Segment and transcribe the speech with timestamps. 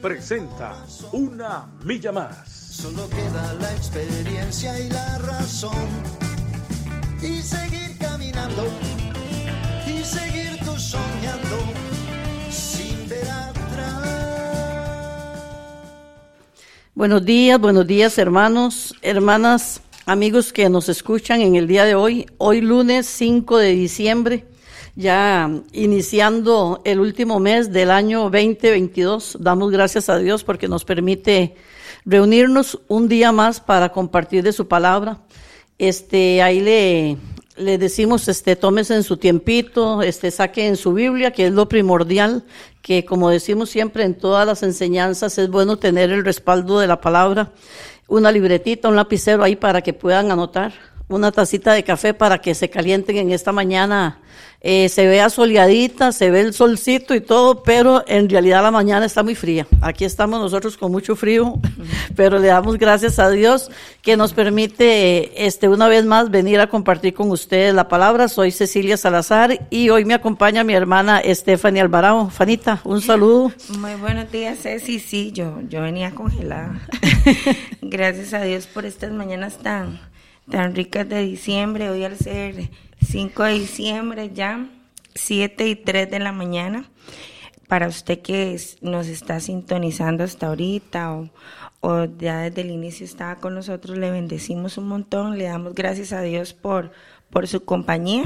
[0.00, 2.48] presenta Una Milla Más.
[2.48, 5.72] Solo queda la experiencia y la razón.
[7.20, 8.64] Y seguir caminando,
[9.86, 11.58] y seguir tú soñando,
[12.50, 14.04] sin ver atrás.
[16.94, 22.26] Buenos días, buenos días hermanos, hermanas, amigos que nos escuchan en el día de hoy,
[22.38, 24.46] hoy lunes 5 de diciembre
[24.98, 29.36] ya iniciando el último mes del año 2022.
[29.38, 31.54] Damos gracias a Dios porque nos permite
[32.04, 35.20] reunirnos un día más para compartir de su palabra.
[35.78, 37.16] Este, ahí le,
[37.56, 41.68] le decimos, este, tómese en su tiempito, este, saque en su Biblia, que es lo
[41.68, 42.42] primordial,
[42.82, 47.00] que como decimos siempre en todas las enseñanzas, es bueno tener el respaldo de la
[47.00, 47.52] palabra,
[48.08, 50.72] una libretita, un lapicero ahí para que puedan anotar,
[51.08, 54.20] una tacita de café para que se calienten en esta mañana
[54.60, 59.06] eh, se ve asoleadita, se ve el solcito y todo, pero en realidad la mañana
[59.06, 59.68] está muy fría.
[59.80, 61.60] Aquí estamos nosotros con mucho frío,
[62.16, 63.70] pero le damos gracias a Dios
[64.02, 68.26] que nos permite este una vez más venir a compartir con ustedes la palabra.
[68.26, 72.28] Soy Cecilia Salazar y hoy me acompaña mi hermana Stephanie Alvarado.
[72.28, 73.52] Fanita, un saludo.
[73.78, 74.98] Muy buenos días, Ceci.
[74.98, 76.80] Sí, yo, yo venía congelada.
[77.80, 80.00] gracias a Dios por estas mañanas tan,
[80.50, 81.90] tan ricas de diciembre.
[81.90, 82.70] Hoy al ser
[83.04, 84.68] 5 de diciembre ya,
[85.14, 86.84] 7 y 3 de la mañana.
[87.68, 91.30] Para usted que nos está sintonizando hasta ahorita o,
[91.80, 96.12] o ya desde el inicio estaba con nosotros, le bendecimos un montón, le damos gracias
[96.12, 96.92] a Dios por,
[97.28, 98.24] por su compañía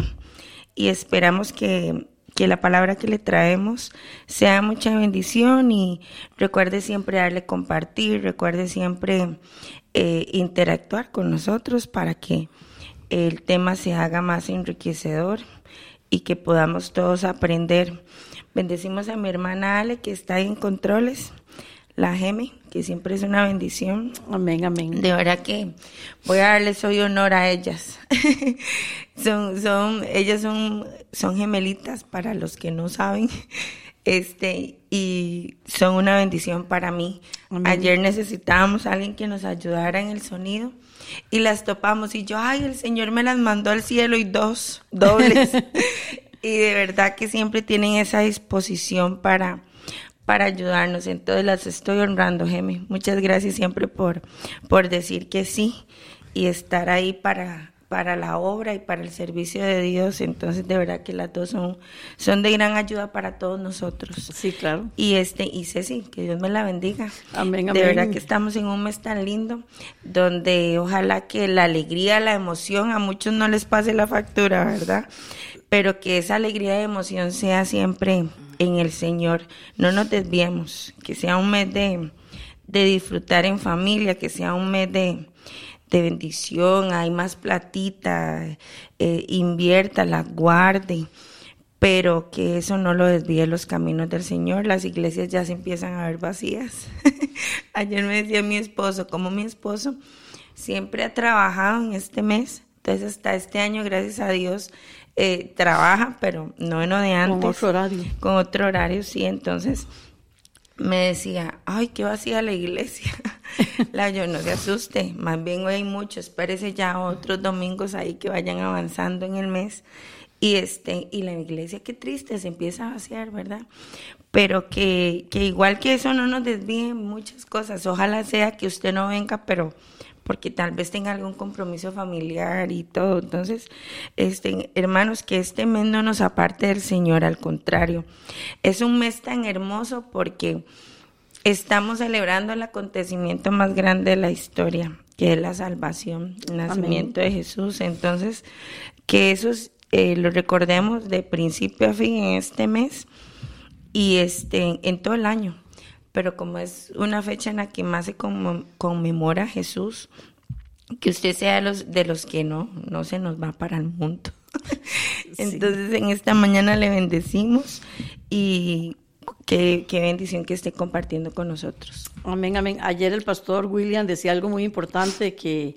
[0.76, 3.92] y esperamos que, que la palabra que le traemos
[4.26, 6.00] sea mucha bendición y
[6.36, 9.38] recuerde siempre darle compartir, recuerde siempre
[9.94, 12.48] eh, interactuar con nosotros para que
[13.10, 15.40] el tema se haga más enriquecedor
[16.08, 18.02] y que podamos todos aprender.
[18.54, 21.32] Bendecimos a mi hermana Ale, que está en controles,
[21.96, 24.12] la Gemi, que siempre es una bendición.
[24.30, 25.00] Amén, amén.
[25.00, 25.72] De verdad que
[26.24, 27.98] voy a darles hoy honor a ellas.
[29.16, 33.28] son, son, ellas son, son gemelitas para los que no saben.
[34.04, 37.20] Este, y son una bendición para mí.
[37.64, 40.72] Ayer necesitábamos a alguien que nos ayudara en el sonido
[41.30, 44.82] y las topamos y yo, ay, el Señor me las mandó al cielo y dos,
[44.90, 45.50] dobles.
[46.42, 49.60] y de verdad que siempre tienen esa disposición para,
[50.24, 51.06] para ayudarnos.
[51.06, 52.86] Entonces las estoy honrando, Gemi.
[52.88, 54.22] Muchas gracias siempre por,
[54.68, 55.84] por decir que sí
[56.34, 60.20] y estar ahí para, para la obra y para el servicio de Dios.
[60.20, 61.78] Entonces, de verdad que las dos son,
[62.16, 64.30] son de gran ayuda para todos nosotros.
[64.32, 64.88] Sí, claro.
[64.96, 67.10] Y este, y Ceci, que Dios me la bendiga.
[67.34, 67.82] Amén, amén.
[67.82, 69.62] De verdad que estamos en un mes tan lindo,
[70.04, 75.08] donde ojalá que la alegría, la emoción, a muchos no les pase la factura, ¿verdad?
[75.68, 78.26] Pero que esa alegría y emoción sea siempre
[78.64, 79.42] en el Señor.
[79.76, 82.10] No nos desviemos, que sea un mes de,
[82.66, 85.26] de disfrutar en familia, que sea un mes de
[85.92, 88.58] de bendición, hay más platita,
[88.98, 91.06] eh, invierta, la guarde,
[91.78, 94.66] pero que eso no lo desvíe los caminos del Señor.
[94.66, 96.88] Las iglesias ya se empiezan a ver vacías.
[97.74, 99.94] Ayer me decía mi esposo, como mi esposo
[100.54, 104.72] siempre ha trabajado en este mes, entonces hasta este año, gracias a Dios,
[105.14, 107.40] eh, trabaja, pero no en lo de antes.
[107.40, 108.04] Con otro horario.
[108.18, 109.86] Con otro horario, sí, entonces
[110.76, 113.12] me decía, ay, qué vacía la iglesia.
[113.92, 118.14] la yo no se asuste, más bien hoy hay mucho, espérese ya otros domingos ahí
[118.14, 119.84] que vayan avanzando en el mes.
[120.40, 123.62] Y este, y la iglesia qué triste, se empieza a vaciar, ¿verdad?
[124.32, 127.86] Pero que, que igual que eso no nos desvíe muchas cosas.
[127.86, 129.72] Ojalá sea que usted no venga, pero
[130.22, 133.18] porque tal vez tenga algún compromiso familiar y todo.
[133.18, 133.68] Entonces,
[134.16, 138.04] este, hermanos, que este mes no nos aparte del Señor, al contrario.
[138.62, 140.64] Es un mes tan hermoso porque
[141.44, 147.20] estamos celebrando el acontecimiento más grande de la historia, que es la salvación, el nacimiento
[147.20, 147.80] de Jesús.
[147.80, 148.44] Entonces,
[149.06, 149.50] que eso
[149.90, 153.06] eh, lo recordemos de principio a fin en este mes
[153.92, 155.61] y este en todo el año
[156.12, 160.08] pero como es una fecha en la que más se conmemora Jesús,
[161.00, 163.88] que usted sea de los, de los que no, no se nos va para el
[163.88, 164.30] mundo.
[165.38, 167.82] Entonces en esta mañana le bendecimos
[168.28, 168.96] y,
[169.46, 172.10] qué, qué bendición que esté compartiendo con nosotros.
[172.24, 172.78] Amén, amén.
[172.82, 175.76] Ayer el pastor William decía algo muy importante que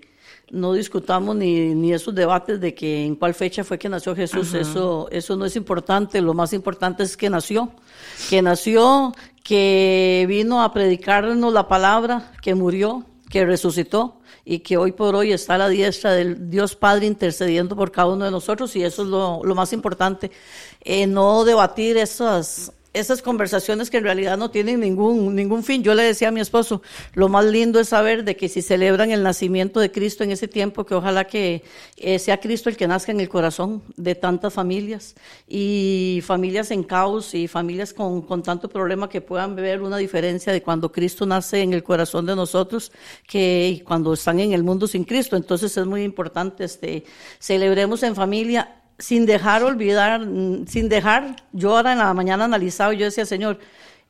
[0.52, 4.54] no discutamos ni, ni esos debates de que en cuál fecha fue que nació Jesús.
[4.54, 6.22] Eso, eso no es importante.
[6.22, 7.72] Lo más importante es que nació.
[8.30, 9.14] Que nació,
[9.46, 15.34] que vino a predicarnos la palabra, que murió, que resucitó y que hoy por hoy
[15.34, 19.04] está a la diestra del Dios Padre intercediendo por cada uno de nosotros y eso
[19.04, 20.32] es lo, lo más importante.
[20.82, 25.84] Eh, no debatir esas, esas conversaciones que en realidad no tienen ningún, ningún fin.
[25.84, 26.82] Yo le decía a mi esposo,
[27.14, 30.48] lo más lindo es saber de que si celebran el nacimiento de Cristo en ese
[30.48, 31.64] tiempo, que ojalá que
[31.98, 35.16] eh, sea Cristo el que nazca en el corazón de tantas familias
[35.48, 40.54] y familias en caos y familias con, con tanto problema que puedan ver una diferencia
[40.54, 42.92] de cuando Cristo nace en el corazón de nosotros
[43.28, 45.36] que cuando están en el mundo sin Cristo.
[45.36, 47.04] Entonces es muy importante, este,
[47.40, 50.22] celebremos en familia sin dejar olvidar,
[50.68, 53.60] sin dejar, yo ahora en la mañana analizaba y yo decía, Señor,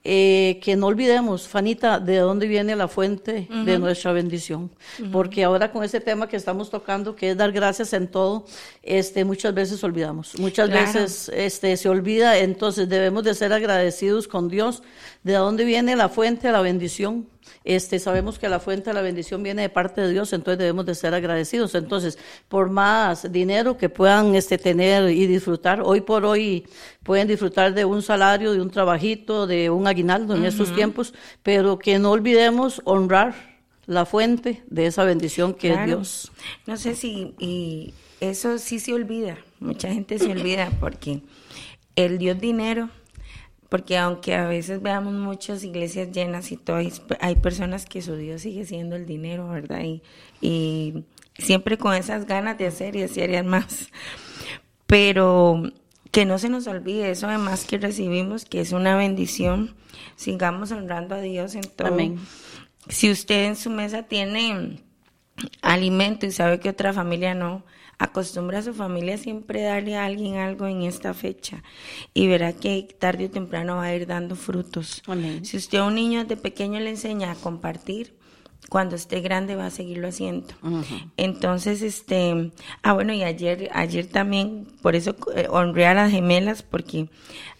[0.07, 4.69] eh, que no olvidemos, Fanita, de dónde viene la fuente de nuestra bendición.
[5.11, 8.45] Porque ahora con ese tema que estamos tocando, que es dar gracias en todo,
[8.83, 10.37] este, muchas veces olvidamos.
[10.37, 10.85] Muchas Claro.
[10.85, 14.83] veces este, se olvida, entonces debemos de ser agradecidos con Dios.
[15.23, 17.27] ¿De dónde viene la fuente de la bendición?
[17.65, 20.85] Este, sabemos que la fuente de la bendición viene de parte de Dios, entonces debemos
[20.85, 21.73] de ser agradecidos.
[21.73, 26.67] Entonces, por más dinero que puedan este, tener y disfrutar, hoy por hoy
[27.01, 31.79] pueden disfrutar de un salario, de un trabajito, de un aguinaldo en estos tiempos, pero
[31.79, 33.33] que no olvidemos honrar
[33.87, 35.85] la fuente de esa bendición que es.
[35.85, 36.31] Dios.
[36.67, 41.21] No sé si y eso sí se olvida, mucha gente se olvida porque
[41.95, 42.89] el Dios dinero,
[43.69, 46.77] porque aunque a veces veamos muchas iglesias llenas y todo,
[47.19, 49.81] hay, personas que su Dios sigue siendo el dinero, ¿verdad?
[49.83, 50.01] Y,
[50.41, 51.03] y
[51.37, 53.89] siempre con esas ganas de hacer y hacer y más.
[54.85, 55.63] Pero
[56.11, 59.75] que no se nos olvide eso además que recibimos, que es una bendición,
[60.15, 61.89] sigamos honrando a Dios en todo.
[61.89, 62.19] Amén.
[62.87, 64.79] Si usted en su mesa tiene
[65.61, 67.63] alimento y sabe que otra familia no,
[67.97, 71.63] acostumbra a su familia siempre darle a alguien algo en esta fecha
[72.13, 75.01] y verá que tarde o temprano va a ir dando frutos.
[75.07, 75.45] Amén.
[75.45, 78.13] Si usted a un niño de pequeño le enseña a compartir,
[78.69, 80.47] cuando esté grande va a seguirlo haciendo.
[81.17, 82.51] Entonces, este,
[82.81, 87.09] ah bueno, y ayer, ayer también, por eso eh, honré a las gemelas, porque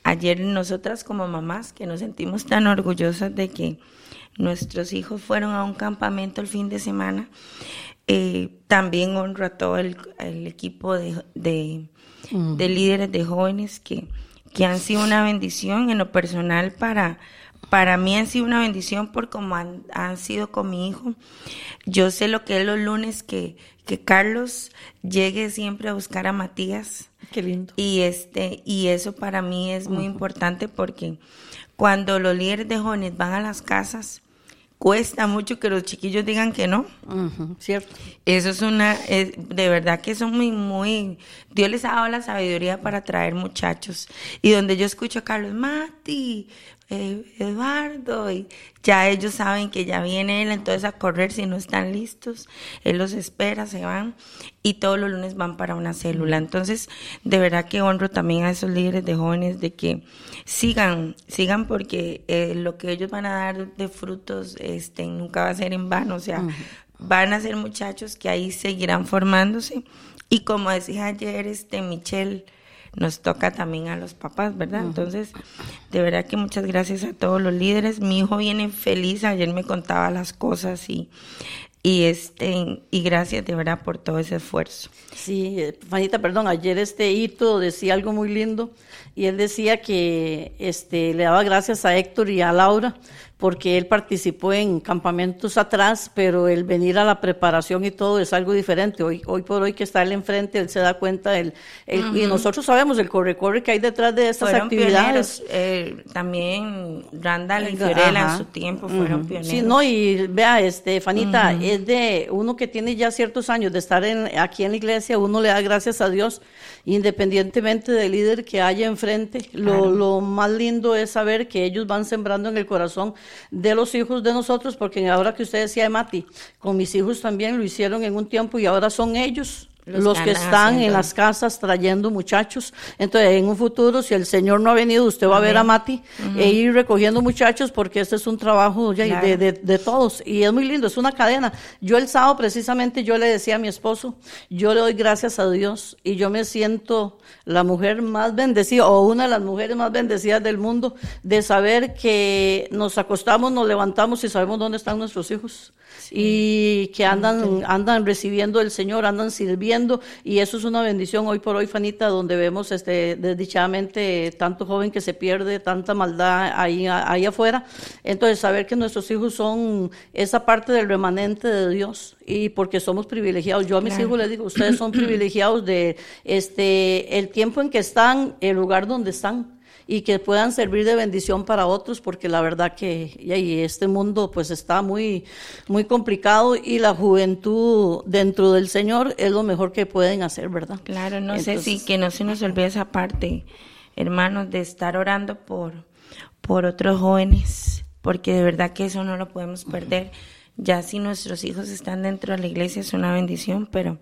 [0.04, 3.78] ayer nosotras como mamás, que nos sentimos tan orgullosas de que
[4.38, 7.30] nuestros hijos fueron a un campamento el fin de semana,
[8.08, 11.86] eh, también honro a todo el, el equipo de, de,
[12.32, 14.08] de líderes de jóvenes que,
[14.54, 17.20] que han sido una bendición en lo personal para,
[17.70, 21.14] para mí han sido una bendición por como han, han sido con mi hijo.
[21.86, 24.72] Yo sé lo que es los lunes que, que Carlos
[25.02, 27.10] llegue siempre a buscar a Matías.
[27.32, 27.74] Qué lindo.
[27.76, 31.18] Y este, y eso para mí es muy importante porque
[31.76, 34.22] cuando los líderes de jóvenes van a las casas,
[34.78, 36.86] cuesta mucho que los chiquillos digan que no.
[37.60, 37.96] Cierto.
[38.26, 41.18] Eso es una, es- de verdad que son muy, muy,
[41.52, 44.08] Dios les ha dado la sabiduría para traer muchachos.
[44.42, 46.48] Y donde yo escucho a Carlos, Mati,
[46.88, 48.48] Eduardo, y
[48.84, 52.48] ya ellos saben que ya viene él, entonces a correr si no están listos,
[52.84, 54.14] él los espera, se van,
[54.62, 56.38] y todos los lunes van para una célula.
[56.38, 56.88] Entonces,
[57.24, 60.04] de verdad que honro también a esos líderes de jóvenes de que
[60.46, 65.50] sigan, sigan porque eh, lo que ellos van a dar de frutos, este, nunca va
[65.50, 66.44] a ser en vano, o sea,
[67.00, 69.84] van a ser muchachos que ahí seguirán formándose.
[70.30, 72.46] Y como decía ayer este Michelle,
[72.96, 74.84] nos toca también a los papás, ¿verdad?
[74.84, 75.34] Entonces,
[75.92, 78.00] de verdad que muchas gracias a todos los líderes.
[78.00, 81.10] Mi hijo viene feliz, ayer me contaba las cosas y,
[81.84, 84.90] y este, y gracias de verdad por todo ese esfuerzo.
[85.14, 88.72] Sí, eh, Fanita, perdón, ayer este Hito decía algo muy lindo
[89.14, 92.96] y él decía que este, le daba gracias a Héctor y a Laura
[93.46, 98.34] porque él participó en campamentos atrás, pero el venir a la preparación y todo es
[98.34, 99.04] algo diferente.
[99.04, 101.54] Hoy, hoy por hoy que está él enfrente, él se da cuenta, del,
[101.86, 105.42] el- y nosotros sabemos el corre-corre que hay detrás de estas Fueron actividades.
[105.42, 107.86] pioneros, eh, también Randall y Ajá.
[107.86, 109.28] Fiorella en su tiempo fueron Ujú.
[109.28, 109.48] pioneros.
[109.52, 113.78] Sí, no, y vea, este, Fanita, es de uno que tiene ya ciertos años de
[113.78, 116.42] estar en, aquí en la iglesia, uno le da gracias a Dios,
[116.86, 119.50] independientemente del líder que haya enfrente.
[119.54, 123.14] Lo, lo más lindo es saber que ellos van sembrando en el corazón
[123.52, 126.26] de los hijos de nosotros, porque ahora que usted decía, Mati,
[126.60, 130.32] con mis hijos también lo hicieron en un tiempo y ahora son ellos los, que,
[130.32, 132.74] están en las casas trayendo muchachos.
[132.98, 135.64] Entonces, en un futuro, si el Señor no ha venido, usted va a ver a
[135.64, 136.02] Mati
[136.38, 140.24] e ir recogiendo muchachos porque este es un trabajo ya de, de, de, todos.
[140.26, 141.54] Y es muy lindo, es una cadena.
[141.82, 144.16] Yo el sábado precisamente yo le decía a mi esposo,
[144.50, 149.06] yo le doy gracias a Dios y yo me siento la mujer más bendecida o
[149.08, 154.24] una de las mujeres más bendecidas del mundo de saber que nos acostamos, nos levantamos
[154.24, 155.74] y sabemos dónde están nuestros hijos.
[156.12, 159.75] Y que andan, andan recibiendo el Señor, andan sirviendo
[160.24, 164.92] y eso es una bendición hoy por hoy, Fanita, donde vemos este, desdichadamente tanto joven
[164.92, 167.66] que se pierde, tanta maldad ahí, ahí afuera.
[168.04, 173.06] Entonces, saber que nuestros hijos son esa parte del remanente de Dios y porque somos
[173.06, 173.68] privilegiados.
[173.68, 177.80] Yo a mis hijos les digo, ustedes son privilegiados de este el tiempo en que
[177.80, 179.55] están, el lugar donde están
[179.88, 184.32] y que puedan servir de bendición para otros, porque la verdad que y este mundo
[184.32, 185.26] pues está muy,
[185.68, 190.80] muy complicado y la juventud dentro del Señor es lo mejor que pueden hacer, ¿verdad?
[190.84, 193.46] Claro, no sé si que no se nos olvide esa parte,
[193.96, 195.86] hermanos, de estar orando por,
[196.42, 200.12] por otros jóvenes, porque de verdad que eso no lo podemos perder.
[200.58, 204.00] Ya si nuestros hijos están dentro de la iglesia es una bendición, pero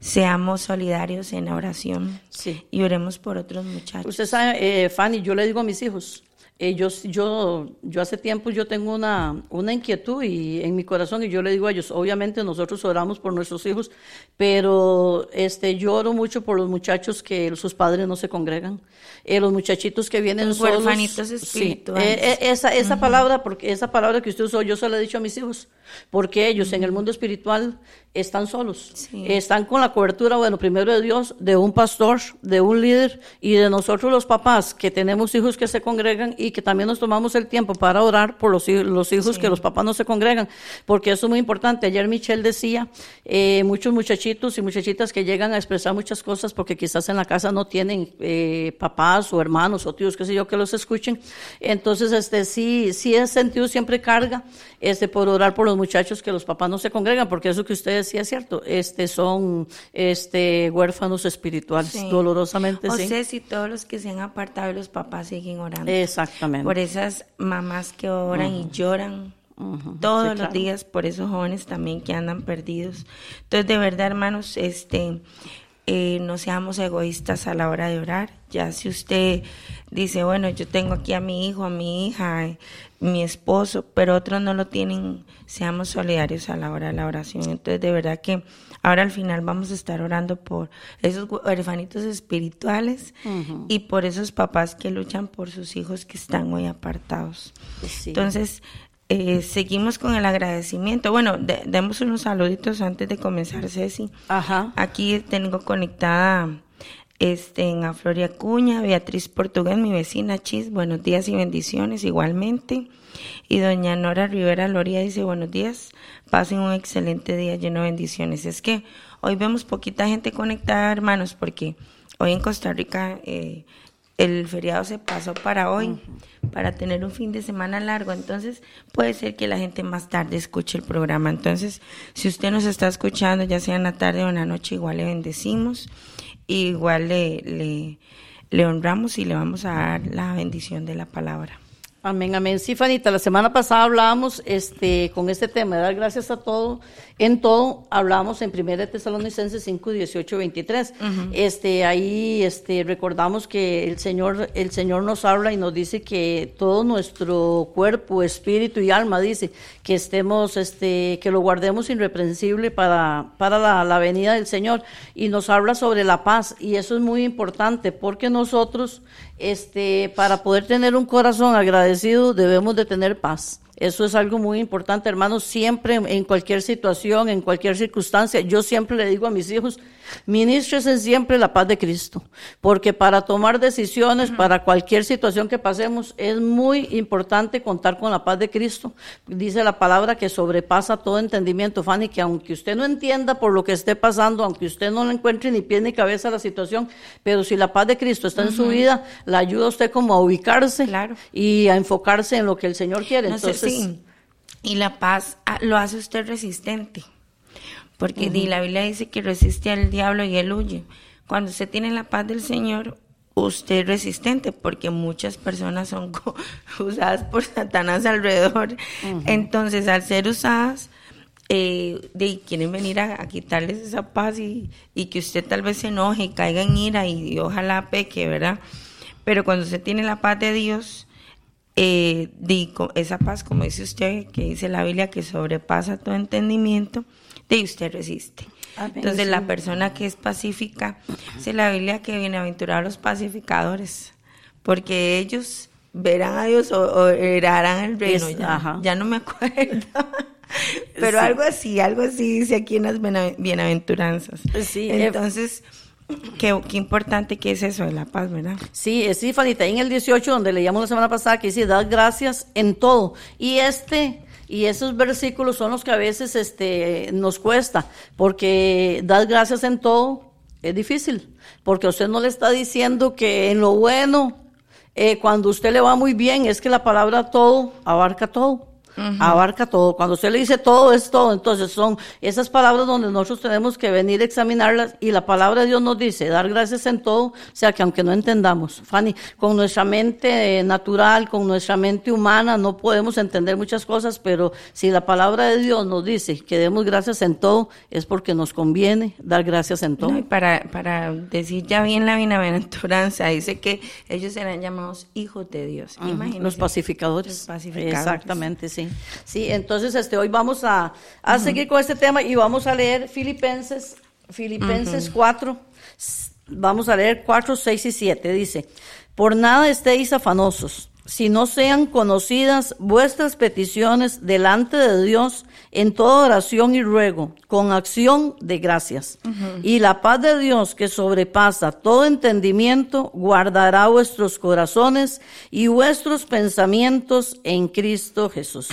[0.00, 2.66] seamos solidarios en la oración sí.
[2.70, 4.06] y oremos por otros muchachos.
[4.06, 6.24] Usted sabe, eh, Fanny, yo le digo a mis hijos,
[6.60, 11.22] eh, yo, yo, yo hace tiempo yo tengo una, una inquietud y en mi corazón
[11.22, 13.92] y yo le digo a ellos, obviamente nosotros oramos por nuestros hijos,
[14.36, 18.80] pero este, yo oro mucho por los muchachos que sus padres no se congregan,
[19.28, 20.84] eh, los muchachitos que vienen los solos.
[20.86, 21.42] espirituales.
[21.42, 25.18] Sí, esa, esa palabra, porque esa palabra que usted usó, yo se la he dicho
[25.18, 25.68] a mis hijos,
[26.10, 27.78] porque ellos en el mundo espiritual
[28.14, 32.80] están solos, están con la cobertura, bueno, primero de Dios, de un pastor, de un
[32.80, 36.88] líder y de nosotros los papás que tenemos hijos que se congregan y que también
[36.88, 40.04] nos tomamos el tiempo para orar por los, los hijos que los papás no se
[40.04, 40.48] congregan,
[40.86, 41.86] porque eso es muy importante.
[41.86, 42.88] Ayer Michelle decía,
[43.24, 47.24] eh, muchos muchachitos y muchachitas que llegan a expresar muchas cosas porque quizás en la
[47.24, 51.20] casa no tienen eh, papás o hermanos o tíos, qué sé yo, que los escuchen.
[51.60, 54.44] Entonces, este, sí, sí he sentido siempre carga
[54.80, 57.72] este, por orar por los muchachos que los papás no se congregan, porque eso que
[57.72, 62.88] usted decía es cierto, este, son este, huérfanos espirituales, dolorosamente.
[62.88, 63.08] O sí.
[63.08, 65.90] sé si todos los que se han apartado de los papás siguen orando.
[65.90, 66.64] Exactamente.
[66.64, 69.34] Por esas mamás que oran y lloran.
[70.00, 73.06] todos los días por esos jóvenes también que andan perdidos.
[73.42, 75.20] Entonces, de verdad, hermanos, este,
[75.90, 78.28] eh, no seamos egoístas a la hora de orar.
[78.50, 79.42] Ya si usted
[79.90, 82.58] dice, bueno, yo tengo aquí a mi hijo, a mi hija,
[83.00, 87.44] mi esposo, pero otros no lo tienen, seamos solidarios a la hora de la oración.
[87.44, 88.42] Entonces, de verdad que
[88.82, 90.68] ahora al final vamos a estar orando por
[91.00, 93.14] esos huerfanitos espirituales
[93.68, 97.54] y por esos papás que luchan por sus hijos que están hoy apartados.
[98.04, 98.62] Entonces,
[99.08, 101.12] eh, seguimos con el agradecimiento.
[101.12, 104.10] Bueno, demos unos saluditos antes de comenzar, Ceci.
[104.28, 104.72] Ajá.
[104.76, 106.48] Aquí tengo conectada
[107.18, 112.88] este, a Floria Cuña, Beatriz Portugués, mi vecina Chis, buenos días y bendiciones igualmente.
[113.48, 115.90] Y doña Nora Rivera Loria dice, buenos días,
[116.30, 118.44] pasen un excelente día lleno de bendiciones.
[118.46, 118.84] Es que
[119.20, 121.74] hoy vemos poquita gente conectada, hermanos, porque
[122.18, 123.64] hoy en Costa Rica eh,
[124.18, 125.98] el feriado se pasó para hoy,
[126.52, 128.12] para tener un fin de semana largo.
[128.12, 131.30] Entonces, puede ser que la gente más tarde escuche el programa.
[131.30, 131.80] Entonces,
[132.12, 134.98] si usted nos está escuchando, ya sea en la tarde o en la noche, igual
[134.98, 135.88] le bendecimos
[136.48, 137.98] igual le, le,
[138.50, 141.60] le honramos y le vamos a dar la bendición de la palabra.
[142.00, 142.60] Amén, amén.
[142.60, 146.78] Sí, Fanita, la semana pasada hablábamos este, con este tema de dar gracias a todo.
[147.18, 150.94] En todo, hablábamos en 1 Tesalonicenses 5, 18, 23.
[151.32, 156.54] este, ahí este, recordamos que el Señor, el Señor nos habla y nos dice que
[156.56, 159.50] todo nuestro cuerpo, espíritu y alma, dice,
[159.82, 164.84] que estemos, este, que lo guardemos irreprensible para, para la, la venida del Señor.
[165.16, 166.54] Y nos habla sobre la paz.
[166.60, 169.02] Y eso es muy importante porque nosotros,
[169.38, 171.87] este, para poder tener un corazón agradecido,
[172.34, 173.60] debemos de tener paz.
[173.80, 178.40] Eso es algo muy importante, hermanos, siempre en cualquier situación, en cualquier circunstancia.
[178.40, 179.78] Yo siempre le digo a mis hijos,
[180.26, 182.22] Ministres siempre la paz de Cristo,
[182.60, 188.24] porque para tomar decisiones, para cualquier situación que pasemos, es muy importante contar con la
[188.24, 188.92] paz de Cristo.
[189.26, 193.64] Dice la palabra que sobrepasa todo entendimiento, Fanny, que aunque usted no entienda por lo
[193.64, 196.88] que esté pasando, aunque usted no le encuentre ni pie ni cabeza a la situación,
[197.22, 200.14] pero si la paz de Cristo está en su vida, la ayuda a usted como
[200.14, 200.88] a ubicarse
[201.32, 203.28] y a enfocarse en lo que el Señor quiere.
[203.28, 203.67] Entonces,
[204.62, 207.02] Y la paz ah, lo hace usted resistente.
[207.96, 210.84] Porque la Biblia dice que resiste al diablo y él huye.
[211.26, 212.96] Cuando usted tiene la paz del Señor,
[213.34, 216.12] usted es resistente, porque muchas personas son
[216.78, 218.76] usadas por Satanás alrededor.
[219.26, 220.90] Entonces, al ser usadas,
[221.48, 225.88] eh, de, quieren venir a, quitarles esa paz y, y, que usted tal vez se
[225.88, 228.60] enoje y caiga en ira y, ojalá peque, ¿verdad?
[229.24, 231.07] Pero cuando usted tiene la paz de Dios,
[231.80, 232.28] eh,
[232.96, 237.04] esa paz, como dice usted, que dice la Biblia, que sobrepasa todo entendimiento,
[237.48, 238.46] de usted resiste.
[238.94, 240.98] Entonces la persona que es pacífica,
[241.36, 244.12] dice la Biblia que bienaventurado los pacificadores,
[244.62, 248.28] porque ellos verán a Dios o, heredarán el reino.
[248.30, 249.86] ya, ya, no me acuerdo.
[250.98, 253.00] Pero algo así, algo así dice aquí en las
[253.38, 254.40] bienaventuranzas.
[254.62, 255.62] Sí, eh, Entonces,
[256.38, 258.56] qué, qué, importante que es eso de la paz, ¿verdad?
[258.72, 261.84] Sí, es sí, Fanita, en el 18, donde leíamos la semana pasada, que dice, da
[261.84, 263.14] gracias en todo.
[263.38, 267.86] Y este, y esos versículos son los que a veces este, nos cuesta,
[268.16, 273.60] porque dar gracias en todo es difícil, porque usted no le está diciendo que en
[273.60, 274.36] lo bueno,
[274.94, 278.67] eh, cuando usted le va muy bien, es que la palabra todo abarca todo
[279.18, 279.96] abarca todo.
[279.96, 283.90] Cuando usted le dice todo es todo, entonces son esas palabras donde nosotros tenemos que
[283.90, 287.34] venir a examinarlas y la palabra de Dios nos dice dar gracias en todo, o
[287.52, 292.76] sea que aunque no entendamos, Fanny, con nuestra mente natural, con nuestra mente humana no
[292.76, 297.22] podemos entender muchas cosas, pero si la palabra de Dios nos dice que demos gracias
[297.22, 300.24] en todo, es porque nos conviene dar gracias en todo.
[300.24, 305.98] para, para decir ya bien la bienaventuranza, dice que ellos serán llamados hijos de Dios.
[306.40, 307.32] Los pacificadores.
[307.32, 307.98] Los pacificadores.
[307.98, 308.87] Exactamente, sí.
[309.24, 310.92] Sí, entonces este, hoy vamos a,
[311.38, 313.96] seguir con este tema y vamos a leer Filipenses,
[314.30, 315.56] Filipenses 4,
[316.48, 318.32] vamos a leer 4, 6 y 7.
[318.32, 318.68] Dice,
[319.14, 326.26] por nada estéis afanosos si no sean conocidas vuestras peticiones delante de Dios en toda
[326.26, 329.18] oración y ruego, con acción de gracias.
[329.62, 337.40] Y la paz de Dios que sobrepasa todo entendimiento, guardará vuestros corazones y vuestros pensamientos
[337.42, 338.68] en Cristo Jesús.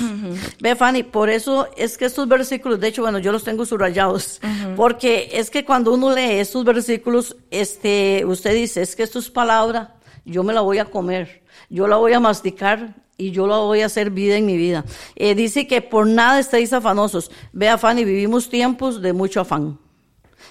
[0.59, 4.41] Ve, Fanny, por eso es que estos versículos, de hecho, bueno, yo los tengo subrayados,
[4.75, 9.29] porque es que cuando uno lee estos versículos, este, usted dice, es que esto es
[9.29, 13.57] palabra, yo me la voy a comer yo la voy a masticar y yo la
[13.57, 14.85] voy a hacer vida en mi vida.
[15.15, 17.31] Eh, dice que por nada estéis afanosos.
[17.53, 19.79] Vea, Fanny, vivimos tiempos de mucho afán.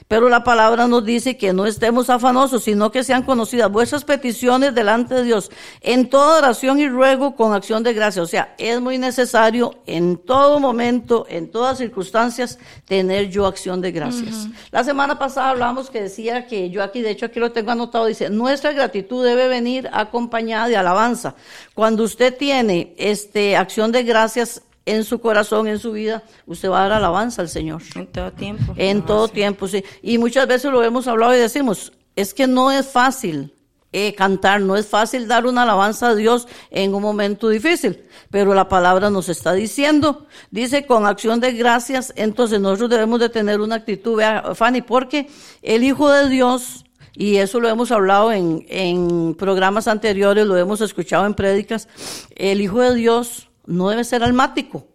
[0.06, 4.74] Pero la palabra nos dice que no estemos afanosos, sino que sean conocidas vuestras peticiones
[4.74, 5.50] delante de Dios
[5.80, 8.22] en toda oración y ruego con acción de gracia.
[8.22, 13.92] O sea, es muy necesario en todo momento, en todas circunstancias, tener yo acción de
[13.92, 14.48] gracias.
[14.70, 18.06] La semana pasada hablamos que decía que yo aquí, de hecho aquí lo tengo anotado,
[18.06, 21.34] dice, nuestra gratitud debe venir acompañada de alabanza.
[21.72, 26.80] Cuando usted tiene este acción de gracias en su corazón, en su vida, usted va
[26.80, 27.82] a dar alabanza al Señor.
[27.94, 28.74] En todo tiempo.
[28.76, 29.84] En todo tiempo, sí.
[30.02, 33.52] Y muchas veces lo hemos hablado y decimos, es que no es fácil
[33.96, 38.52] eh, cantar, no es fácil dar una alabanza a Dios en un momento difícil, pero
[38.52, 43.60] la palabra nos está diciendo, dice con acción de gracias, entonces nosotros debemos de tener
[43.60, 45.28] una actitud, vea, Fanny, porque
[45.62, 50.80] el Hijo de Dios, y eso lo hemos hablado en, en programas anteriores, lo hemos
[50.80, 51.86] escuchado en prédicas,
[52.34, 54.86] el Hijo de Dios no debe ser almático.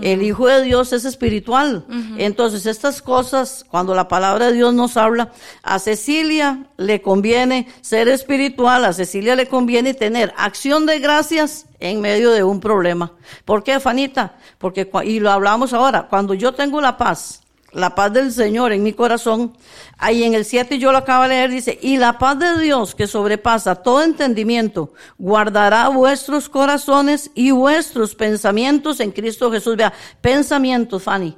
[0.00, 1.84] El Hijo de Dios es espiritual.
[2.16, 8.08] Entonces, estas cosas, cuando la palabra de Dios nos habla, a Cecilia le conviene ser
[8.08, 13.12] espiritual, a Cecilia le conviene tener acción de gracias en medio de un problema.
[13.44, 14.36] ¿Por qué, Fanita?
[14.56, 17.41] Porque, y lo hablamos ahora, cuando yo tengo la paz,
[17.72, 19.56] la paz del Señor en mi corazón.
[19.98, 22.94] Ahí en el 7 yo lo acabo de leer, dice, y la paz de Dios
[22.94, 29.76] que sobrepasa todo entendimiento, guardará vuestros corazones y vuestros pensamientos en Cristo Jesús.
[29.76, 31.36] Vea, pensamientos, Fanny.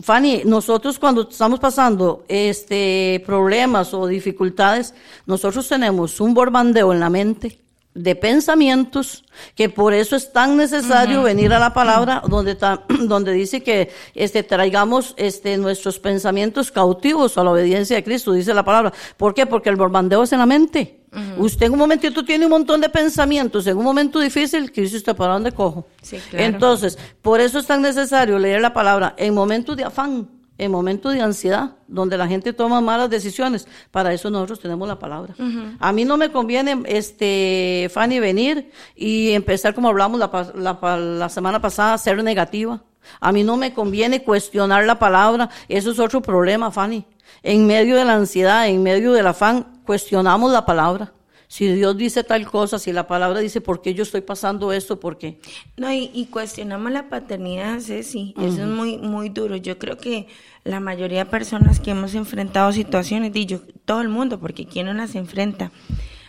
[0.00, 4.94] Fanny, nosotros cuando estamos pasando este problemas o dificultades,
[5.26, 7.61] nosotros tenemos un borbandeo en la mente
[7.94, 9.24] de pensamientos,
[9.54, 12.56] que por eso es tan necesario venir a la palabra donde,
[13.00, 18.54] donde dice que este, traigamos este, nuestros pensamientos cautivos a la obediencia de Cristo, dice
[18.54, 18.92] la palabra.
[19.16, 19.46] ¿Por qué?
[19.46, 20.98] Porque el borbandeo es en la mente.
[21.36, 25.14] Usted en un momentito tiene un montón de pensamientos, en un momento difícil, dice usted,
[25.14, 25.86] ¿para dónde cojo?
[26.32, 30.26] Entonces, por eso es tan necesario leer la palabra en momentos de afán
[30.62, 34.98] en momentos de ansiedad, donde la gente toma malas decisiones, para eso nosotros tenemos la
[34.98, 35.34] palabra.
[35.80, 41.60] A mí no me conviene, este, Fanny, venir y empezar, como hablamos la, la, semana
[41.60, 42.80] pasada, ser negativa.
[43.20, 47.04] A mí no me conviene cuestionar la palabra, eso es otro problema, Fanny.
[47.42, 51.12] En medio de la ansiedad, en medio del afán, cuestionamos la palabra
[51.52, 54.98] si Dios dice tal cosa, si la palabra dice por qué yo estoy pasando esto,
[54.98, 55.38] por qué.
[55.76, 59.56] No, y, cuestionamos la paternidad, Ceci, eso es muy, muy duro.
[59.56, 60.28] Yo creo que
[60.64, 64.86] la mayoría de personas que hemos enfrentado situaciones, y yo, todo el mundo, porque ¿quién
[64.86, 65.70] no las enfrenta?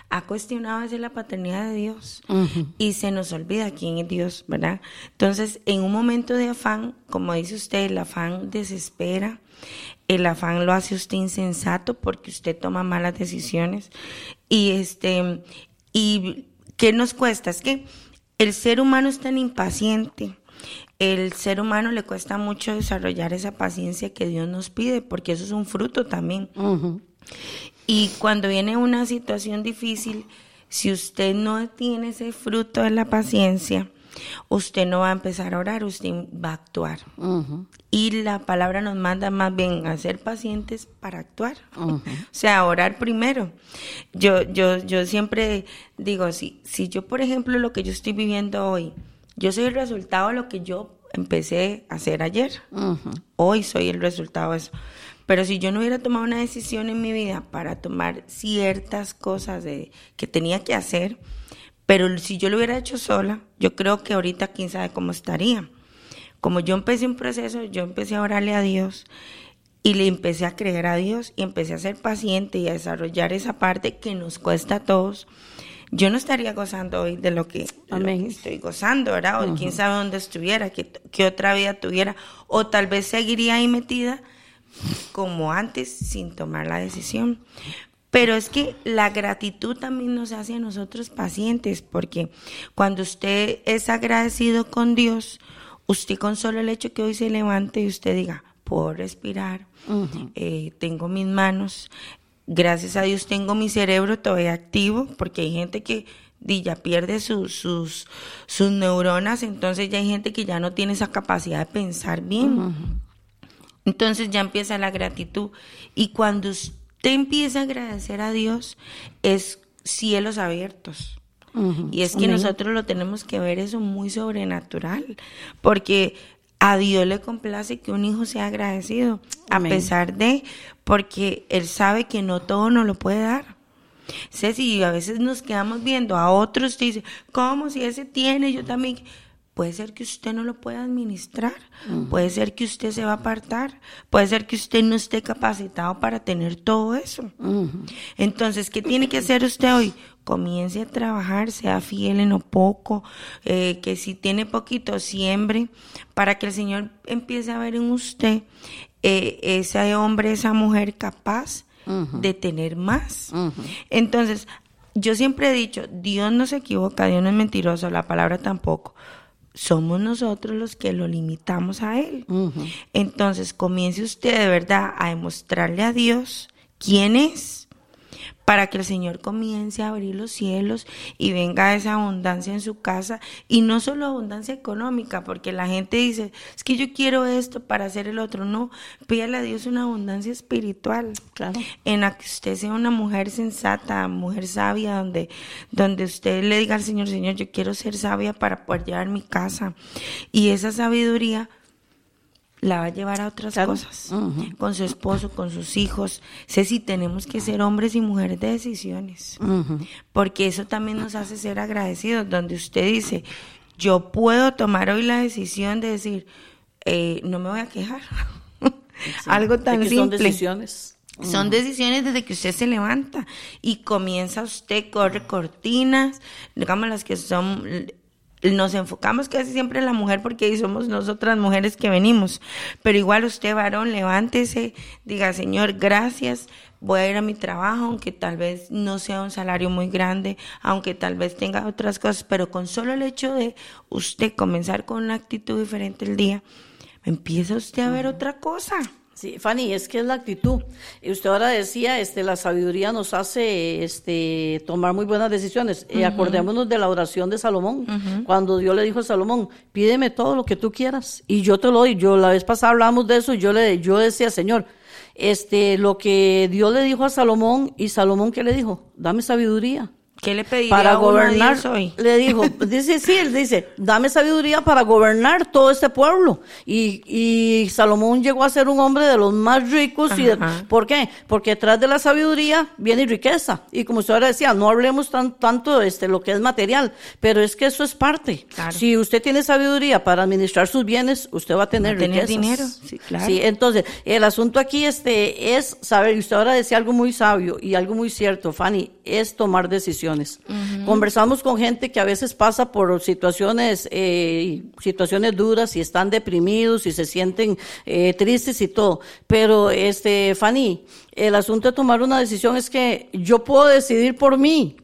[0.10, 2.22] ha cuestionado a veces la paternidad de Dios
[2.78, 4.80] y se nos olvida quién es Dios, ¿verdad?
[5.12, 9.40] Entonces, en un momento de afán, como dice usted, el afán desespera,
[10.08, 13.90] el afán lo hace usted insensato porque usted toma malas decisiones
[14.54, 15.42] y este
[15.94, 16.46] y
[16.78, 17.86] qué nos cuesta es que
[18.38, 20.38] el ser humano es tan impaciente.
[21.00, 25.44] El ser humano le cuesta mucho desarrollar esa paciencia que Dios nos pide, porque eso
[25.44, 26.52] es un fruto también.
[27.88, 30.28] Y cuando viene una situación difícil,
[30.70, 33.90] si usted no tiene ese fruto de la paciencia,
[34.50, 37.00] usted no va a empezar a orar, usted va a actuar.
[37.92, 41.58] Y la palabra nos manda más bien a ser pacientes para actuar.
[41.76, 43.52] O sea, orar primero.
[44.14, 45.66] Yo, yo, yo siempre
[45.98, 48.94] digo, si, si yo, por ejemplo, lo que yo estoy viviendo hoy,
[49.36, 52.52] yo soy el resultado de lo que yo empecé a hacer ayer.
[53.36, 54.72] Hoy soy el resultado de eso.
[55.26, 59.64] Pero si yo no hubiera tomado una decisión en mi vida para tomar ciertas cosas
[59.64, 61.18] de, que tenía que hacer,
[61.86, 65.70] pero si yo lo hubiera hecho sola, yo creo que ahorita quién sabe cómo estaría.
[66.42, 69.06] Como yo empecé un proceso, yo empecé a orarle a Dios
[69.82, 73.34] y le empecé a creer a Dios y empecé a ser paciente y a desarrollar
[73.34, 75.28] esa parte que nos cuesta a todos
[75.96, 77.68] yo no estaría gozando hoy de lo que,
[78.28, 79.48] estoy gozando, ¿verdad?
[79.48, 82.16] O quién sabe dónde estuviera, qué, otra vida tuviera,
[82.48, 84.22] o tal vez seguiría ahí metida
[85.12, 87.46] como antes sin tomar la decisión.
[88.14, 92.30] Pero es que la gratitud también nos hace a nosotros pacientes, porque
[92.76, 95.40] cuando usted es agradecido con Dios,
[95.88, 99.66] usted con solo el hecho que hoy se levante y usted diga, puedo respirar,
[100.36, 101.90] eh, tengo mis manos,
[102.46, 106.06] gracias a Dios tengo mi cerebro todavía activo, porque hay gente que
[106.40, 108.06] ya pierde sus, sus,
[108.46, 112.76] sus neuronas, entonces ya hay gente que ya no tiene esa capacidad de pensar bien.
[113.86, 115.50] Entonces ya empieza la gratitud.
[115.96, 118.78] Y cuando usted empieza a agradecer a Dios,
[119.24, 121.20] es cielos abiertos.
[121.92, 125.18] Y es que nosotros lo tenemos que ver eso muy sobrenatural,
[125.62, 126.16] porque
[126.58, 129.20] a Dios le complace que un hijo sea agradecido,
[129.52, 130.44] a pesar de,
[130.84, 133.56] porque Él sabe que no todo nos lo puede dar.
[134.32, 138.52] Ceci, a veces nos quedamos viendo a otros dice, ¿cómo si ese tiene?
[138.52, 138.98] Yo también.
[139.54, 141.54] Puede ser que usted no lo pueda administrar,
[142.10, 146.00] puede ser que usted se va a apartar, puede ser que usted no esté capacitado
[146.00, 147.32] para tener todo eso.
[148.18, 149.94] Entonces, ¿qué tiene que hacer usted hoy?
[150.24, 153.04] Comience a trabajar, sea fiel en lo poco,
[153.46, 155.68] eh, que si tiene poquito, siembre,
[156.16, 158.42] para que el Señor empiece a ver en usted
[159.04, 163.32] eh, ese hombre, esa mujer capaz de tener más.
[163.92, 164.48] Entonces,
[164.96, 168.96] yo siempre he dicho, Dios no se equivoca, Dios no es mentiroso, la palabra tampoco
[169.54, 172.26] somos nosotros los que lo limitamos a Él.
[172.94, 177.63] Entonces, comience usted de verdad a demostrarle a Dios quién es
[178.46, 182.82] para que el Señor comience a abrir los cielos y venga esa abundancia en su
[182.82, 187.62] casa y no solo abundancia económica, porque la gente dice, es que yo quiero esto
[187.62, 188.70] para hacer el otro, no,
[189.08, 191.60] pídale a Dios una abundancia espiritual, claro.
[191.86, 195.30] en la que usted sea una mujer sensata, mujer sabia, donde,
[195.72, 199.22] donde usted le diga al Señor, Señor, yo quiero ser sabia para poder llevar mi
[199.22, 199.74] casa
[200.32, 201.50] y esa sabiduría
[202.64, 204.12] la va a llevar a otras cosas,
[204.58, 206.22] con su esposo, con sus hijos.
[206.48, 209.38] Sé si tenemos que ser hombres y mujeres de decisiones,
[210.12, 213.24] porque eso también nos hace ser agradecidos, donde usted dice,
[213.78, 216.26] yo puedo tomar hoy la decisión de decir,
[216.86, 218.02] eh, no me voy a quejar.
[219.26, 219.98] Algo tan simple.
[219.98, 220.98] Son decisiones.
[221.22, 223.28] Son decisiones desde que usted se levanta
[223.62, 226.22] y comienza usted, corre cortinas,
[226.56, 227.92] digamos las que son
[228.52, 232.42] nos enfocamos casi siempre en la mujer porque somos nosotras mujeres que venimos.
[232.82, 234.74] Pero igual usted, varón, levántese,
[235.06, 236.48] diga, Señor, gracias,
[236.80, 240.38] voy a ir a mi trabajo, aunque tal vez no sea un salario muy grande,
[240.62, 243.56] aunque tal vez tenga otras cosas, pero con solo el hecho de
[243.90, 246.44] usted comenzar con una actitud diferente el día,
[247.06, 248.76] empieza usted a ver otra cosa.
[249.24, 250.64] Sí, Fanny, es que es la actitud.
[251.02, 255.88] Usted ahora decía, este, la sabiduría nos hace este, tomar muy buenas decisiones.
[255.90, 257.86] Y acordémonos de la oración de Salomón,
[258.26, 261.70] cuando Dios le dijo a Salomón, pídeme todo lo que tú quieras y yo te
[261.70, 261.96] lo doy.
[261.96, 264.66] Yo la vez pasada hablamos de eso y yo le, yo decía, Señor,
[265.16, 269.90] este, lo que Dios le dijo a Salomón y Salomón qué le dijo, dame sabiduría.
[270.24, 271.58] ¿Qué le pediría para a gobernar.
[271.68, 271.94] Hoy?
[271.98, 276.40] Le dijo, dice, sí, él dice, dame sabiduría para gobernar todo este pueblo.
[276.66, 280.18] Y, y Salomón llegó a ser un hombre de los más ricos.
[280.18, 280.38] Y de-.
[280.68, 281.10] ¿Por qué?
[281.28, 283.62] Porque detrás de la sabiduría viene riqueza.
[283.72, 286.94] Y como usted ahora decía, no hablemos tan, tanto de este, lo que es material,
[287.20, 288.46] pero es que eso es parte.
[288.54, 288.72] Claro.
[288.72, 292.28] Si usted tiene sabiduría para administrar sus bienes, usted va a tener, Va a tener
[292.28, 293.26] dinero, sí, claro.
[293.26, 297.58] Sí, entonces, el asunto aquí este es saber, y usted ahora decía algo muy sabio
[297.62, 300.13] y algo muy cierto, Fanny, es tomar decisiones.
[300.86, 306.86] Conversamos con gente que a veces pasa por situaciones, eh, situaciones duras y están deprimidos
[306.86, 309.00] y se sienten eh, tristes y todo.
[309.28, 314.38] Pero, este, Fanny, el asunto de tomar una decisión es que yo puedo decidir por
[314.38, 314.78] mí.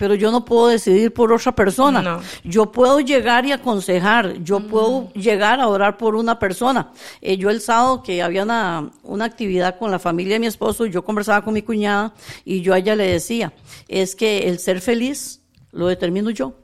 [0.00, 2.00] Pero yo no puedo decidir por otra persona.
[2.00, 2.22] No.
[2.42, 6.90] Yo puedo llegar y aconsejar, yo puedo llegar a orar por una persona.
[7.20, 10.86] Eh, yo el sábado que había una, una actividad con la familia de mi esposo,
[10.86, 12.14] yo conversaba con mi cuñada
[12.46, 13.52] y yo a ella le decía,
[13.88, 16.54] es que el ser feliz lo determino yo.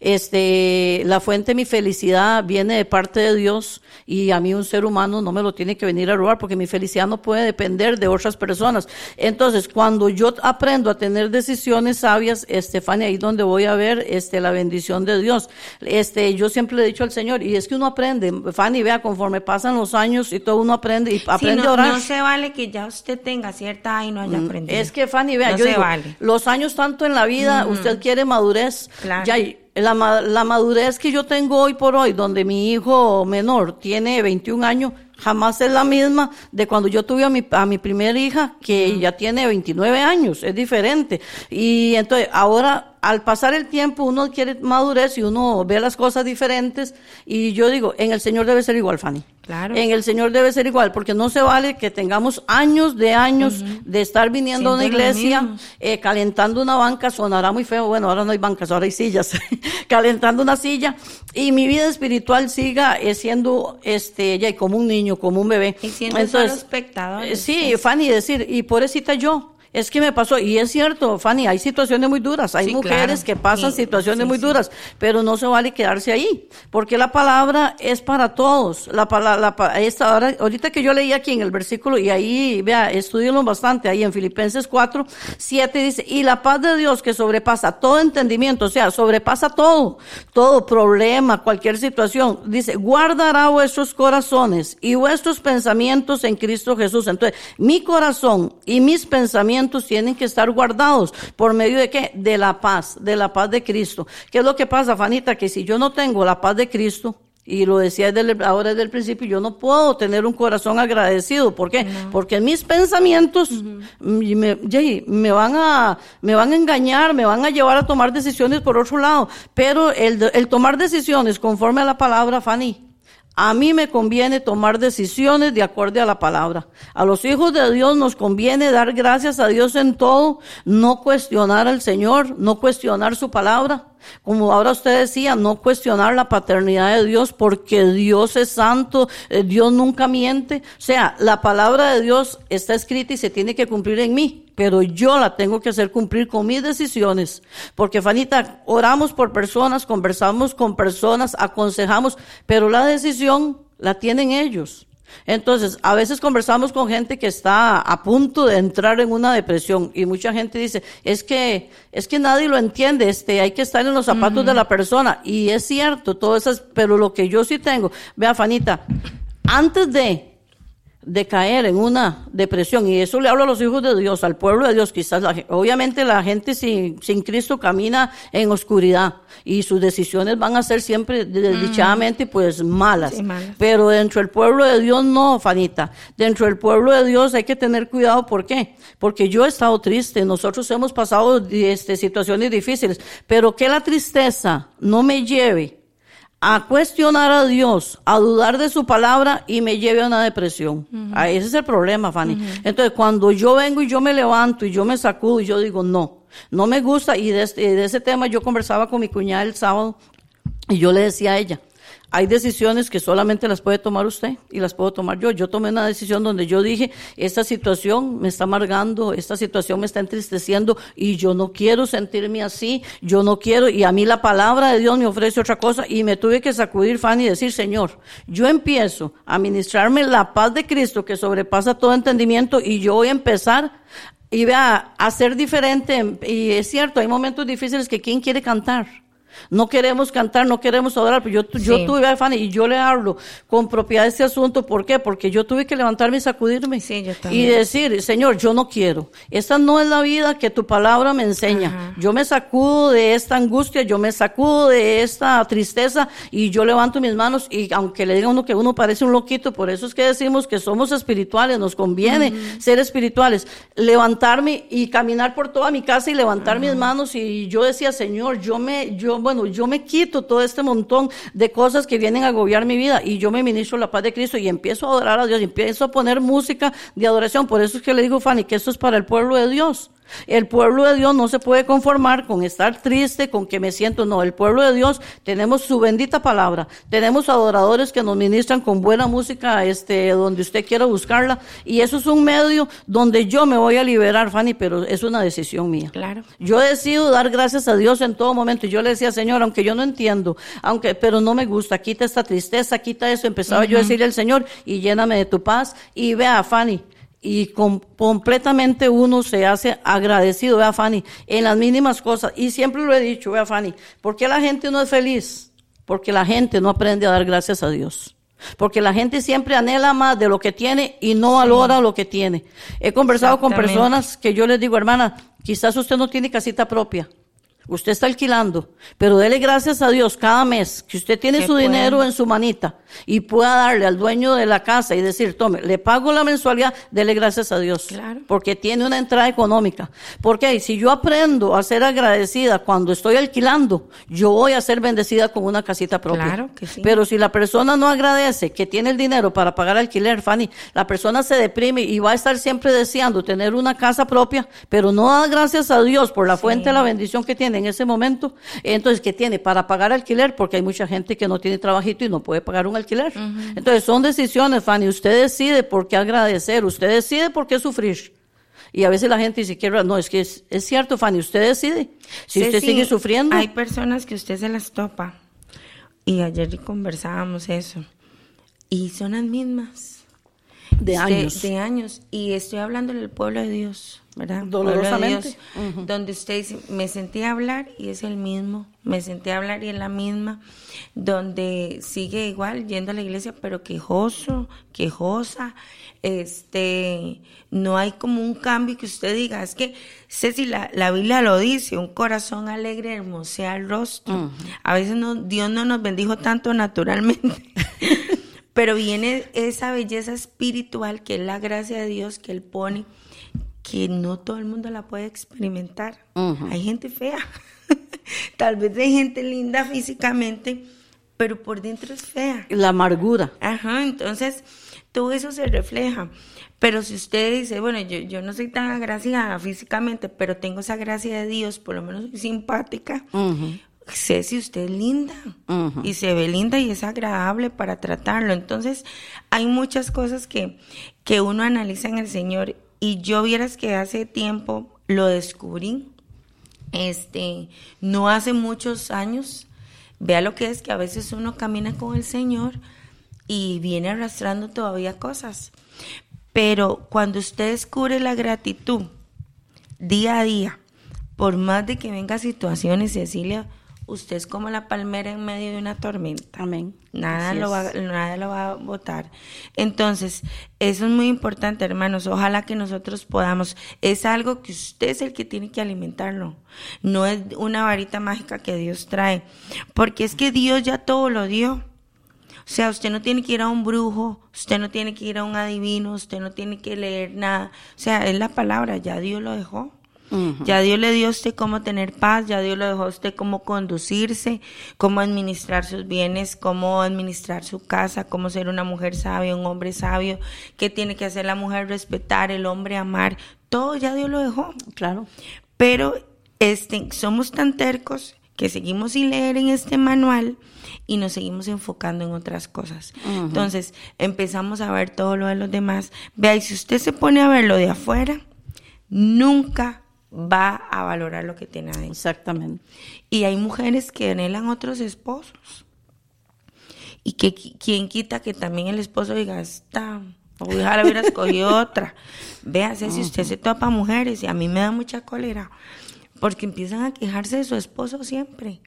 [0.00, 4.64] Este, la fuente de mi felicidad viene de parte de Dios y a mí un
[4.64, 7.44] ser humano no me lo tiene que venir a robar porque mi felicidad no puede
[7.44, 8.88] depender de otras personas.
[9.16, 14.40] Entonces, cuando yo aprendo a tener decisiones sabias, Estefania, ahí donde voy a ver este
[14.40, 15.50] la bendición de Dios.
[15.80, 19.02] Este, yo siempre le he dicho al Señor, y es que uno aprende, Fanny, vea,
[19.02, 21.88] conforme pasan los años y todo uno aprende y Sí, aprende no, a orar.
[21.92, 24.76] no se vale que ya usted tenga cierta y no haya aprendido.
[24.76, 26.16] Mm, Es que Fanny, vea, No yo se digo, vale.
[26.20, 28.88] los años tanto en la vida, usted quiere madurez.
[29.02, 29.24] Claro.
[29.26, 33.78] Ya, y la, la madurez que yo tengo hoy por hoy, donde mi hijo menor
[33.78, 37.78] tiene 21 años, jamás es la misma de cuando yo tuve a mi, a mi
[37.78, 41.20] primera hija, que ya tiene 29 años, es diferente.
[41.50, 46.24] Y entonces, ahora, al pasar el tiempo, uno quiere madurez y uno ve las cosas
[46.24, 46.94] diferentes.
[47.24, 49.22] Y yo digo, en el Señor debe ser igual, Fanny.
[49.42, 49.74] Claro.
[49.76, 53.64] En el Señor debe ser igual, porque no se vale que tengamos años de años
[53.82, 58.26] de estar viniendo a una iglesia, eh, calentando una banca, sonará muy feo, bueno, ahora
[58.26, 59.32] no hay bancas, ahora hay sillas,
[59.88, 60.96] calentando una silla,
[61.32, 65.78] y mi vida espiritual siga eh, siendo, este, ya, como un niño, como un bebé.
[65.80, 67.80] Y siendo eh, Sí, pues.
[67.80, 72.08] Fanny, decir, y pobrecita yo, es que me pasó, y es cierto, Fanny, hay situaciones
[72.08, 73.24] muy duras, hay Sí, mujeres claro.
[73.24, 77.12] que pasan Sí, situaciones sí, muy duras, pero no se vale quedarse ahí, porque la
[77.12, 78.88] palabra es para todos.
[78.88, 82.90] La palabra, esta hora, ahorita que yo leí aquí en el versículo, y ahí, vea,
[82.90, 87.72] estudienlo bastante, ahí en Filipenses 4, 7 dice, y la paz de Dios que sobrepasa
[87.72, 89.98] todo entendimiento, o sea, sobrepasa todo,
[90.32, 97.06] todo problema, cualquier situación, dice, guardará vuestros corazones y vuestros pensamientos en Cristo Jesús.
[97.06, 102.12] Entonces, mi corazón y mis pensamientos tienen que estar guardados por medio de qué?
[102.14, 104.06] De la paz, de la paz de Cristo.
[104.30, 105.34] ¿Qué es lo que pasa, Fanita?
[105.36, 107.16] Que si yo no tengo la paz de Cristo,
[107.50, 110.78] y lo decía desde el- ahora desde el principio, yo no puedo tener un corazón
[110.78, 111.54] agradecido.
[111.54, 111.86] ¿Por qué?
[112.12, 117.46] Porque mis pensamientos y me, Jay, me van a me van a engañar, me van
[117.46, 119.30] a llevar a tomar decisiones por otro lado.
[119.54, 122.84] Pero el, el tomar decisiones conforme a la palabra, Fanny,
[123.40, 126.66] a mí me conviene tomar decisiones de acuerdo a la palabra.
[126.92, 131.68] A los hijos de Dios nos conviene dar gracias a Dios en todo, no cuestionar
[131.68, 133.87] al Señor, no cuestionar su palabra.
[134.22, 139.42] Como ahora usted decía, no cuestionar la paternidad de Dios porque Dios es santo, eh,
[139.42, 140.62] Dios nunca miente.
[140.78, 144.46] O sea, la palabra de Dios está escrita y se tiene que cumplir en mí,
[144.54, 147.42] pero yo la tengo que hacer cumplir con mis decisiones.
[147.74, 154.87] Porque, Fanita, oramos por personas, conversamos con personas, aconsejamos, pero la decisión la tienen ellos.
[155.26, 159.90] Entonces, a veces conversamos con gente que está a punto de entrar en una depresión
[159.94, 163.84] y mucha gente dice, es que, es que nadie lo entiende, este, hay que estar
[163.86, 165.20] en los zapatos de la persona.
[165.24, 168.80] Y es cierto, todo eso, es- pero lo que yo sí tengo, vea, Fanita,
[169.44, 170.37] antes de,
[171.08, 174.36] de caer en una depresión, y eso le hablo a los hijos de Dios, al
[174.36, 179.62] pueblo de Dios, quizás, la obviamente la gente sin, sin Cristo camina en oscuridad y
[179.62, 183.14] sus decisiones van a ser siempre desdichadamente pues malas.
[183.14, 183.56] Sí, malas.
[183.58, 185.92] Pero dentro del pueblo de Dios no, Fanita.
[186.16, 188.26] Dentro del pueblo de Dios hay que tener cuidado.
[188.26, 188.74] ¿Por qué?
[188.98, 194.68] Porque yo he estado triste, nosotros hemos pasado este, situaciones difíciles, pero que la tristeza
[194.80, 195.77] no me lleve
[196.40, 200.86] a cuestionar a Dios, a dudar de su palabra y me lleve a una depresión.
[201.12, 202.38] Ah, ese es el problema, Fanny.
[202.64, 205.82] Entonces, cuando yo vengo y yo me levanto y yo me sacudo y yo digo,
[205.82, 206.18] no,
[206.50, 209.54] no me gusta, y de, este- de ese tema yo conversaba con mi cuñada el
[209.56, 209.96] sábado
[210.68, 211.60] y yo le decía a ella,
[212.10, 215.30] hay decisiones que solamente las puede tomar usted y las puedo tomar yo.
[215.30, 219.86] Yo tomé una decisión donde yo dije, esta situación me está amargando, esta situación me
[219.86, 224.22] está entristeciendo y yo no quiero sentirme así, yo no quiero, y a mí la
[224.22, 227.52] palabra de Dios me ofrece otra cosa y me tuve que sacudir, Fanny, y decir,
[227.52, 232.94] Señor, yo empiezo a ministrarme la paz de Cristo que sobrepasa todo entendimiento y yo
[232.94, 233.82] voy a empezar
[234.30, 236.18] y vea, hacer diferente.
[236.26, 238.86] Y es cierto, hay momentos difíciles que ¿quién quiere cantar?
[239.50, 242.76] No queremos cantar, no queremos adorar, pero yo, yo tuve a Fanny y yo le
[242.76, 244.64] hablo con propiedad de este asunto.
[244.66, 244.98] ¿Por qué?
[244.98, 246.80] Porque yo tuve que levantarme y sacudirme.
[247.30, 249.10] y decir, Señor, yo no quiero.
[249.30, 251.94] Esta no es la vida que tu palabra me enseña.
[251.98, 257.00] Yo me sacudo de esta angustia, yo me sacudo de esta tristeza y yo levanto
[257.00, 259.94] mis manos y aunque le diga uno que uno parece un loquito, por eso es
[259.94, 263.46] que decimos que somos espirituales, nos conviene ser espirituales.
[263.74, 268.40] Levantarme y caminar por toda mi casa y levantar mis manos y yo decía, Señor,
[268.40, 272.28] yo me, yo bueno, yo me quito todo este montón de cosas que vienen a
[272.28, 275.20] agobiar mi vida y yo me ministro la paz de Cristo y empiezo a adorar
[275.20, 277.46] a Dios y empiezo a poner música de adoración.
[277.46, 279.90] Por eso es que le digo, Fanny, que esto es para el pueblo de Dios.
[280.26, 284.06] El pueblo de Dios no se puede conformar con estar triste, con que me siento,
[284.06, 288.80] no, el pueblo de Dios tenemos su bendita palabra, tenemos adoradores que nos ministran con
[288.80, 293.56] buena música, este, donde usted quiera buscarla, y eso es un medio donde yo me
[293.56, 295.90] voy a liberar, Fanny, pero es una decisión mía.
[295.92, 296.22] Claro.
[296.38, 299.64] Yo decido dar gracias a Dios en todo momento, y yo le decía, Señor, aunque
[299.64, 303.78] yo no entiendo, aunque, pero no me gusta, quita esta tristeza, quita eso, empezaba yo
[303.78, 306.82] a decirle al Señor, y lléname de tu paz, y vea, Fanny,
[307.20, 312.32] y completamente uno se hace agradecido, vea Fanny, en las mínimas cosas.
[312.36, 315.52] Y siempre lo he dicho, vea Fanny, ¿por qué la gente no es feliz?
[315.84, 318.14] Porque la gente no aprende a dar gracias a Dios.
[318.56, 322.04] Porque la gente siempre anhela más de lo que tiene y no valora lo que
[322.04, 322.44] tiene.
[322.78, 327.08] He conversado con personas que yo les digo, hermana, quizás usted no tiene casita propia,
[327.68, 332.02] usted está alquilando, pero dele gracias a Dios cada mes que usted tiene su dinero
[332.02, 332.76] en su manita
[333.06, 336.74] y pueda darle al dueño de la casa y decir, tome, le pago la mensualidad,
[336.90, 337.86] dele gracias a Dios.
[337.88, 338.22] Claro.
[338.26, 339.90] Porque tiene una entrada económica.
[340.20, 345.28] Porque si yo aprendo a ser agradecida cuando estoy alquilando, yo voy a ser bendecida
[345.28, 346.24] con una casita propia.
[346.24, 346.80] Claro que sí.
[346.82, 350.86] Pero si la persona no agradece que tiene el dinero para pagar alquiler, Fanny, la
[350.86, 355.08] persona se deprime y va a estar siempre deseando tener una casa propia, pero no
[355.08, 358.34] da gracias a Dios por la fuente de la bendición que tiene en ese momento.
[358.62, 359.38] Entonces, ¿qué tiene?
[359.38, 362.66] Para pagar alquiler, porque hay mucha gente que no tiene trabajito y no puede pagar
[362.66, 363.12] un alquiler.
[363.56, 364.88] Entonces, son decisiones, Fanny.
[364.88, 368.14] Usted decide por qué agradecer, usted decide por qué sufrir.
[368.72, 371.90] Y a veces la gente dice, quiero, no, es que es, cierto, Fanny, usted decide.
[372.26, 373.36] Si usted sigue sufriendo.
[373.36, 375.20] Hay personas que usted se las topa.
[376.04, 377.84] Y ayer conversábamos eso.
[378.70, 380.04] Y son las mismas.
[380.80, 381.42] De años.
[381.42, 382.02] De, años.
[382.10, 384.44] Y estoy hablando del pueblo de Dios, ¿verdad?
[384.44, 385.36] Dolorosamente.
[385.86, 388.66] Donde usted dice, me sentí a hablar y es el mismo.
[388.82, 390.40] Me sentí a hablar y es la misma.
[390.96, 395.54] Donde sigue igual yendo a la iglesia, pero quejoso, quejosa.
[396.02, 397.20] Este,
[397.52, 399.42] no hay como un cambio que usted diga.
[399.42, 399.74] Es que,
[400.08, 404.32] sé si la, la Biblia lo dice, un corazón alegre hermosea el rostro.
[404.64, 407.52] A veces no, Dios no nos bendijo tanto naturalmente.
[408.52, 412.84] Pero viene esa belleza espiritual que es la gracia de Dios que Él pone,
[413.70, 415.98] que no todo el mundo la puede experimentar.
[416.50, 417.18] Hay gente fea,
[418.36, 420.64] tal vez hay gente linda físicamente,
[421.16, 422.46] pero por dentro es fea.
[422.50, 423.32] La amargura.
[423.40, 424.44] Ajá, entonces
[424.92, 426.10] todo eso se refleja.
[426.58, 430.76] Pero si usted dice, bueno, yo, yo no soy tan agraciada físicamente, pero tengo esa
[430.76, 433.04] gracia de Dios, por lo menos soy simpática,
[433.86, 435.14] sé si usted es linda
[435.82, 438.32] y se ve linda y es agradable para tratarlo.
[438.32, 438.84] Entonces,
[439.30, 440.58] hay muchas cosas que,
[441.04, 445.90] que uno analiza en el Señor y yo vieras que hace tiempo lo descubrí,
[446.72, 447.48] este,
[447.80, 449.46] no hace muchos años,
[449.98, 452.60] vea lo que es que a veces uno camina con el Señor
[453.26, 455.52] y viene arrastrando todavía cosas.
[456.32, 458.82] Pero cuando usted descubre la gratitud
[459.78, 460.58] día a día,
[461.16, 463.48] por más de que venga situaciones, Cecilia,
[463.88, 466.42] usted es como la palmera en medio de una tormenta.
[466.42, 466.76] Amén.
[466.92, 469.10] Nada, lo va, nada lo va a botar.
[469.56, 470.22] Entonces,
[470.58, 472.06] eso es muy importante, hermanos.
[472.06, 473.56] Ojalá que nosotros podamos.
[473.80, 476.36] Es algo que usted es el que tiene que alimentarlo.
[476.82, 479.22] No es una varita mágica que Dios trae.
[479.74, 481.64] Porque es que Dios ya todo lo dio.
[482.48, 485.18] O sea, usted no tiene que ir a un brujo, usted no tiene que ir
[485.18, 487.50] a un adivino, usted no tiene que leer nada.
[487.76, 489.77] O sea, es la palabra, ya Dios lo dejó.
[490.44, 493.14] Ya Dios le dio a usted cómo tener paz, ya Dios le dejó a usted
[493.14, 494.40] cómo conducirse,
[494.76, 499.72] cómo administrar sus bienes, cómo administrar su casa, cómo ser una mujer sabia, un hombre
[499.72, 500.18] sabio,
[500.56, 503.18] qué tiene que hacer la mujer respetar, el hombre amar,
[503.48, 504.54] todo ya Dios lo dejó.
[504.74, 505.06] Claro.
[505.56, 505.94] Pero
[506.38, 510.36] este, somos tan tercos que seguimos sin leer en este manual
[510.86, 512.94] y nos seguimos enfocando en otras cosas.
[513.04, 515.92] Entonces, empezamos a ver todo lo de los demás.
[516.14, 518.20] Vea, y si usted se pone a ver lo de afuera,
[518.88, 521.92] nunca va a valorar lo que tiene adentro.
[521.92, 522.64] Exactamente.
[523.10, 525.64] Y hay mujeres que anhelan otros esposos.
[527.04, 530.02] Y que quien quita que también el esposo diga, esta,
[530.38, 531.94] Ojalá hubiera escogido otra.
[532.42, 535.50] Véase si usted se topa mujeres y a mí me da mucha cólera
[536.20, 538.60] porque empiezan a quejarse de su esposo siempre.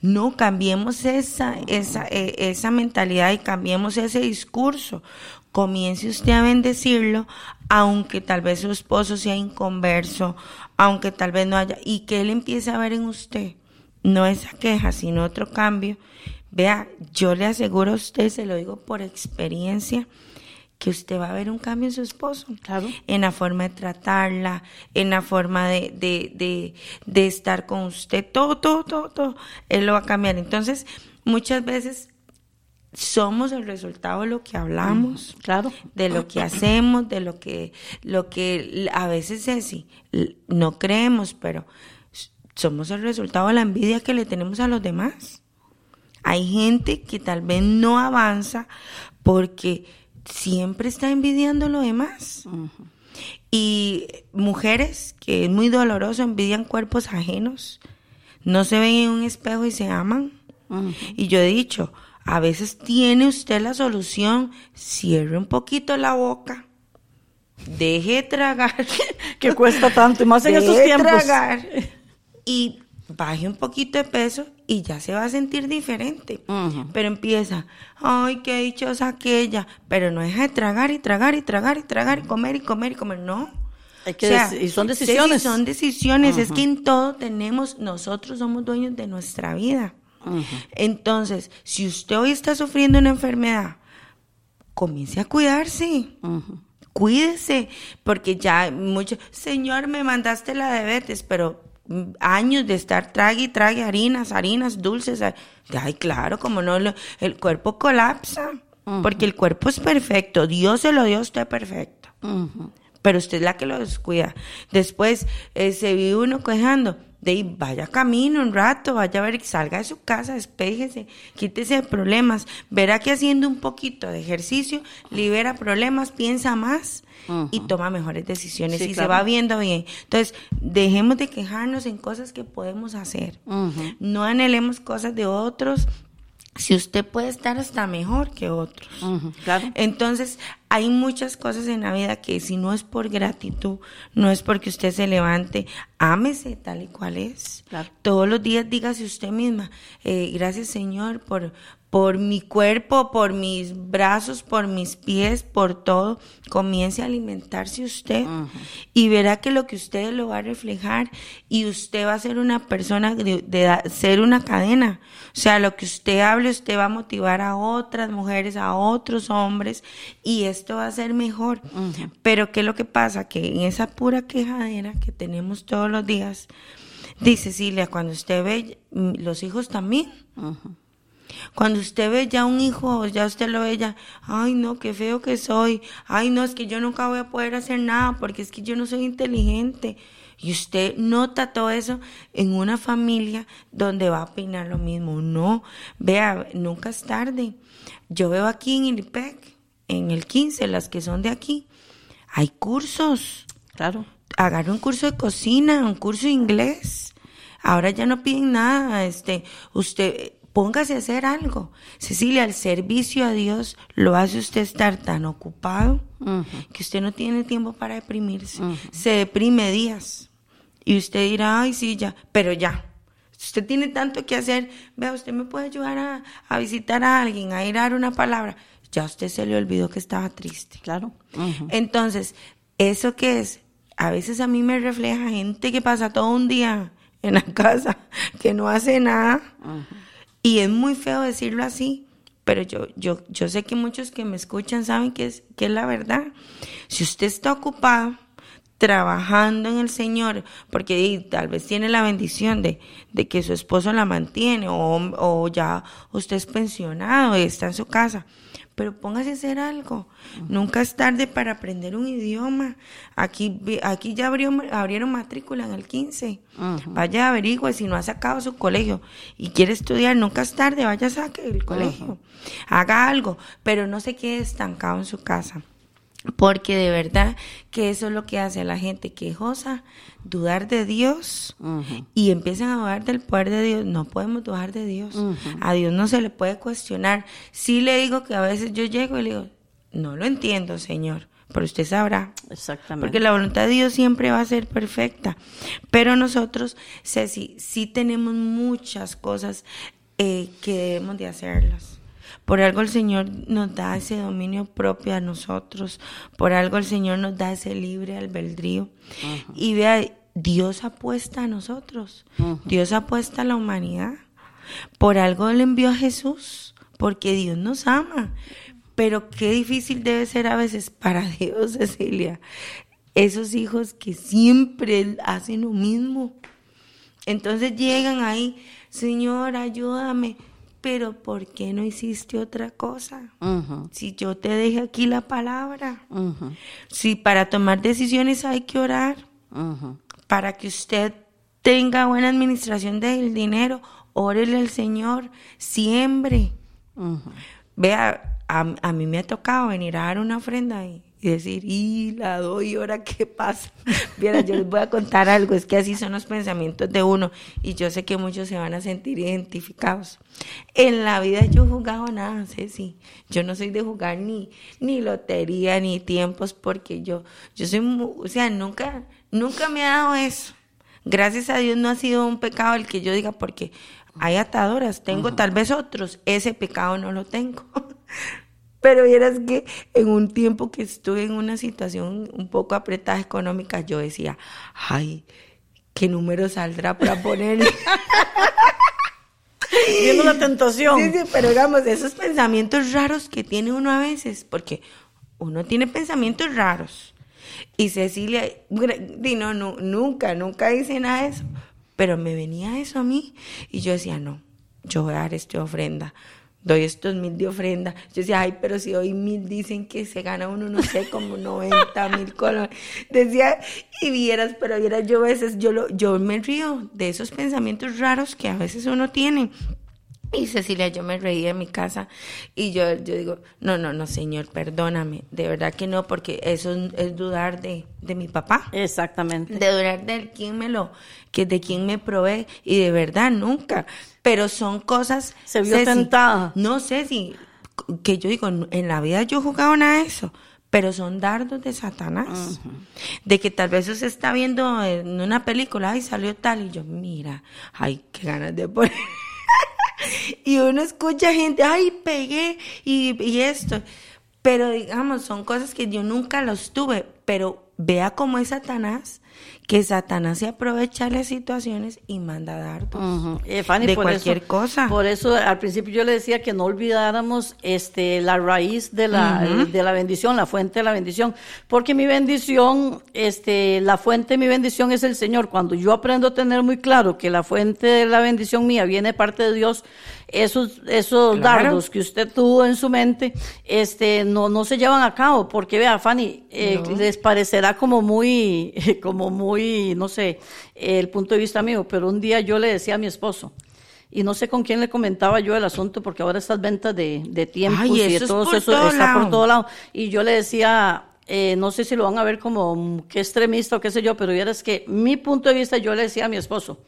[0.00, 5.02] No, cambiemos esa, esa, eh, esa mentalidad y cambiemos ese discurso.
[5.50, 7.26] Comience usted a bendecirlo,
[7.68, 10.34] aunque tal vez su esposo sea inconverso,
[10.76, 13.54] aunque tal vez no haya, y que él empiece a ver en usted,
[14.02, 15.96] no esa queja, sino otro cambio.
[16.50, 20.06] Vea, yo le aseguro a usted, se lo digo por experiencia,
[20.82, 22.48] que usted va a ver un cambio en su esposo.
[22.60, 22.88] Claro.
[23.06, 24.64] En la forma de tratarla,
[24.94, 26.74] en la forma de, de, de,
[27.06, 29.36] de estar con usted, todo, todo, todo, todo.
[29.68, 30.38] Él lo va a cambiar.
[30.38, 30.84] Entonces,
[31.24, 32.08] muchas veces
[32.92, 35.72] somos el resultado de lo que hablamos, Claro.
[35.94, 37.72] de lo que hacemos, de lo que,
[38.02, 39.86] lo que a veces es así,
[40.48, 41.64] no creemos, pero
[42.56, 45.44] somos el resultado de la envidia que le tenemos a los demás.
[46.24, 48.66] Hay gente que tal vez no avanza
[49.22, 49.86] porque
[50.24, 52.48] siempre está envidiando a los demás.
[53.50, 57.80] Y mujeres, que es muy doloroso, envidian cuerpos ajenos,
[58.44, 60.32] no se ven en un espejo y se aman.
[61.16, 61.92] Y yo he dicho,
[62.24, 66.66] a veces tiene usted la solución, cierre un poquito la boca,
[67.76, 68.74] deje de tragar,
[69.38, 71.10] Que cuesta tanto, y más en deje estos tiempos.
[71.24, 71.66] tragar
[72.44, 76.42] y baje un poquito de peso y ya se va a sentir diferente.
[76.92, 77.66] Pero empieza,
[77.96, 82.18] ay, qué dichosa aquella, pero no deja de tragar y tragar y tragar y tragar
[82.20, 83.50] y comer y comer y comer, no.
[84.16, 85.42] Que deci- y son sí, sí, decisiones.
[85.42, 89.94] son decisiones, es que en todo tenemos, nosotros somos dueños de nuestra vida.
[90.72, 93.76] Entonces, si usted hoy está sufriendo una enfermedad,
[94.74, 96.16] comience a cuidarse.
[96.94, 97.68] Cuídese,
[98.04, 101.62] porque ya mucho, Señor, me mandaste la diabetes, pero
[102.20, 105.22] años de estar trague y trague harinas, harinas dulces.
[105.22, 105.34] ay,
[105.80, 108.50] Ay, claro, como no, lo- el cuerpo colapsa,
[109.02, 112.08] porque el cuerpo es perfecto, Dios se lo dio a usted perfecto
[113.02, 114.34] pero usted es la que lo descuida.
[114.70, 119.40] Después eh, se vive uno quejando, de ahí vaya camino un rato, vaya a ver,
[119.42, 124.82] salga de su casa, despéjese, quítese de problemas, verá que haciendo un poquito de ejercicio
[125.10, 127.04] libera problemas, piensa más
[127.52, 129.84] y toma mejores decisiones Sí, y se va viendo bien.
[130.02, 133.38] Entonces, dejemos de quejarnos en cosas que podemos hacer.
[134.00, 135.86] No anhelemos cosas de otros.
[136.54, 138.88] Si usted puede estar hasta mejor que otros.
[139.44, 139.70] Claro.
[139.74, 140.38] Entonces,
[140.68, 143.78] hay muchas cosas en la vida que si no es por gratitud,
[144.14, 145.66] no es porque usted se levante,
[145.98, 147.64] ámese tal y cual es.
[147.68, 147.88] Claro.
[148.02, 149.70] Todos los días dígase usted misma,
[150.04, 151.52] eh, gracias Señor por,
[151.92, 156.18] por mi cuerpo, por mis brazos, por mis pies, por todo.
[156.48, 158.24] Comience a alimentarse usted
[158.94, 161.10] y verá que lo que usted lo va a reflejar
[161.50, 165.00] y usted va a ser una persona de, ser una cadena.
[165.26, 169.28] O sea, lo que usted hable, usted va a motivar a otras mujeres, a otros
[169.28, 169.84] hombres
[170.22, 171.60] y esto va a ser mejor.
[172.22, 173.28] Pero ¿qué es lo que pasa?
[173.28, 176.48] Que en esa pura quejadera que tenemos todos los días,
[177.20, 180.10] dice Cecilia, cuando usted ve mm, los hijos también.
[181.54, 185.20] Cuando usted ve ya un hijo, ya usted lo ve ya, ay no, qué feo
[185.20, 188.50] que soy, ay no, es que yo nunca voy a poder hacer nada porque es
[188.50, 189.96] que yo no soy inteligente.
[190.38, 192.00] Y usted nota todo eso
[192.32, 195.20] en una familia donde va a opinar lo mismo.
[195.20, 195.62] No,
[195.98, 197.54] vea, nunca es tarde.
[198.08, 199.56] Yo veo aquí en Ilipec,
[199.86, 201.68] en el 15, las que son de aquí,
[202.28, 204.04] hay cursos Claro.
[204.36, 207.14] agarre un curso de cocina, un curso de inglés.
[207.62, 211.72] Ahora ya no piden nada, este, usted póngase a hacer algo.
[211.98, 216.00] Cecilia, el servicio a Dios lo hace usted estar tan ocupado
[216.72, 218.62] que usted no tiene tiempo para deprimirse.
[218.90, 220.30] Se deprime días.
[220.84, 222.86] Y usted dirá, ay, sí, ya, pero ya.
[223.36, 224.70] Usted tiene tanto que hacer.
[224.96, 228.12] Vea, usted me puede ayudar a, a visitar a alguien, a ir a dar una
[228.12, 228.56] palabra.
[228.92, 230.78] Ya usted se le olvidó que estaba triste.
[230.82, 231.12] Claro.
[231.70, 232.34] Entonces,
[232.78, 233.60] ¿eso qué es?
[233.96, 236.92] A veces a mí me refleja gente que pasa todo un día
[237.22, 237.96] en la casa,
[238.40, 239.40] que no hace nada.
[240.42, 242.06] Y es muy feo decirlo así,
[242.44, 245.70] pero yo, yo, yo sé que muchos que me escuchan saben que es, que es
[245.70, 246.24] la verdad.
[246.88, 248.16] Si usted está ocupado
[248.78, 252.80] trabajando en el Señor, porque tal vez tiene la bendición de,
[253.12, 257.74] de que su esposo la mantiene, o, o ya usted es pensionado y está en
[257.74, 258.26] su casa,
[258.82, 260.08] pero póngase a hacer algo.
[260.48, 262.74] Nunca es tarde para aprender un idioma.
[263.14, 266.40] Aquí, aquí ya abrió, abrieron matrícula en el 15.
[266.88, 269.00] Vaya, averigüe si no ha sacado su colegio
[269.36, 272.18] y quiere estudiar, nunca es tarde, vaya, saque el colegio.
[272.66, 275.62] Haga algo, pero no se quede estancado en su casa.
[276.36, 277.36] Porque de verdad
[277.70, 279.82] que eso es lo que hace a la gente quejosa,
[280.24, 281.56] dudar de Dios
[282.14, 283.84] y empiezan a dudar del poder de Dios.
[283.84, 285.16] No podemos dudar de Dios.
[285.60, 287.24] A Dios no se le puede cuestionar.
[287.50, 289.48] Sí le digo que a veces yo llego y le digo,
[289.92, 292.32] no lo entiendo, Señor, pero usted sabrá.
[292.50, 293.06] Exactamente.
[293.06, 295.36] Porque la voluntad de Dios siempre va a ser perfecta.
[295.90, 299.64] Pero nosotros, Ceci, sí tenemos muchas cosas
[300.18, 301.91] eh, que debemos de hacerlas.
[302.44, 306.00] Por algo el Señor nos da ese dominio propio a nosotros.
[306.36, 308.88] Por algo el Señor nos da ese libre albedrío.
[309.54, 312.24] Y vea, Dios apuesta a nosotros.
[312.64, 314.14] Dios apuesta a la humanidad.
[314.98, 316.74] Por algo le envió a Jesús.
[316.98, 318.34] Porque Dios nos ama.
[318.94, 322.40] Pero qué difícil debe ser a veces para Dios, Cecilia.
[323.14, 326.34] Esos hijos que siempre hacen lo mismo.
[327.24, 330.36] Entonces llegan ahí, Señor, ayúdame
[330.82, 333.32] pero ¿por qué no hiciste otra cosa?
[333.92, 336.06] Si yo te dejé aquí la palabra,
[336.88, 339.16] si para tomar decisiones hay que orar,
[340.26, 341.14] para que usted
[341.62, 343.80] tenga buena administración del dinero,
[344.12, 346.52] órele al Señor, siempre.
[347.76, 351.62] Vea, a, a, mí me ha tocado venir a dar una ofrenda ahí y decir,
[351.64, 353.70] y la doy, ahora qué pasa?
[354.18, 357.30] Mira, yo les voy a contar algo, es que así son los pensamientos de uno
[357.62, 360.18] y yo sé que muchos se van a sentir identificados.
[360.74, 362.96] En la vida yo he jugado nada, Ceci,
[363.30, 364.50] yo no soy de jugar ni,
[364.80, 367.22] ni lotería, ni tiempos, porque yo,
[367.54, 367.78] yo soy,
[368.18, 370.54] o sea, nunca, nunca me ha dado eso.
[371.04, 373.70] Gracias a Dios no ha sido un pecado el que yo diga, porque
[374.18, 377.62] hay atadoras, tengo tal vez otros, ese pecado no lo tengo.
[378.82, 379.64] Pero vieras que
[379.94, 384.36] en un tiempo que estuve en una situación un poco apretada económica, yo decía,
[384.74, 385.24] ay,
[385.94, 387.60] ¿qué número saldrá para poner?
[390.00, 390.98] Viendo la tentación.
[390.98, 394.82] Sí, sí, pero digamos, esos pensamientos raros que tiene uno a veces, porque
[395.38, 397.14] uno tiene pensamientos raros.
[397.76, 401.44] Y Cecilia, no, no, nunca, nunca hice nada de eso.
[401.94, 403.34] Pero me venía eso a mí
[403.70, 404.42] y yo decía, no,
[404.82, 406.14] yo voy a dar esta ofrenda
[406.64, 407.94] doy estos mil de ofrenda.
[408.08, 411.36] Yo decía, ay, pero si hoy mil dicen que se gana uno, no sé, como
[411.38, 412.70] 90 mil colones.
[413.10, 413.58] Decía,
[414.00, 417.98] y vieras, pero vieras, yo a veces, yo, lo, yo me río de esos pensamientos
[417.98, 419.50] raros que a veces uno tiene.
[420.32, 422.08] Y Cecilia, yo me reí en mi casa
[422.54, 426.72] y yo, yo digo, no, no, no, señor, perdóname, de verdad que no, porque eso
[426.96, 428.68] es, dudar de, de, mi papá.
[428.72, 429.58] Exactamente.
[429.58, 430.90] De dudar de quién me lo,
[431.30, 433.86] que de quién me provee y de verdad nunca.
[434.22, 435.34] Pero son cosas.
[435.44, 436.52] Se vio tentada.
[436.54, 437.34] No sé si,
[438.02, 440.32] que yo digo, en la vida yo he jugado nada de eso
[440.72, 442.58] pero son dardos de Satanás.
[443.26, 446.82] De que tal vez se está viendo en una película y salió tal y yo,
[446.82, 447.42] mira,
[447.74, 448.90] ay, qué ganas de poner.
[450.44, 453.82] y uno escucha gente, ay, pegué y, esto.
[454.42, 459.20] Pero digamos, son cosas que yo nunca los tuve, pero vea cómo es Satanás
[459.66, 464.88] que Satanás se aprovecha de las situaciones y manda dardos eh, de cualquier cosa.
[464.88, 469.66] Por eso al principio yo le decía que no olvidáramos este la raíz de la,
[469.70, 471.34] de la bendición, la fuente de la bendición,
[471.68, 475.48] porque mi bendición, este, la fuente de mi bendición es el Señor.
[475.48, 479.10] Cuando yo aprendo a tener muy claro que la fuente de la bendición mía viene
[479.10, 479.84] de parte de Dios,
[480.32, 483.34] esos, esos dardos que usted tuvo en su mente,
[483.64, 488.74] este, no, no se llevan a cabo, porque vea, Fanny, eh, les parecerá como muy,
[489.02, 489.51] como muy,
[489.96, 490.38] no sé,
[490.74, 493.52] el punto de vista mío, pero un día yo le decía a mi esposo,
[494.10, 497.22] y no sé con quién le comentaba yo el asunto, porque ahora estas ventas de,
[497.26, 501.54] de tiempos y de todo eso está por todo lado, y yo le decía, eh,
[501.56, 504.32] no sé si lo van a ver como que extremista o qué sé yo, pero
[504.32, 506.78] es que mi punto de vista yo le decía a mi esposo,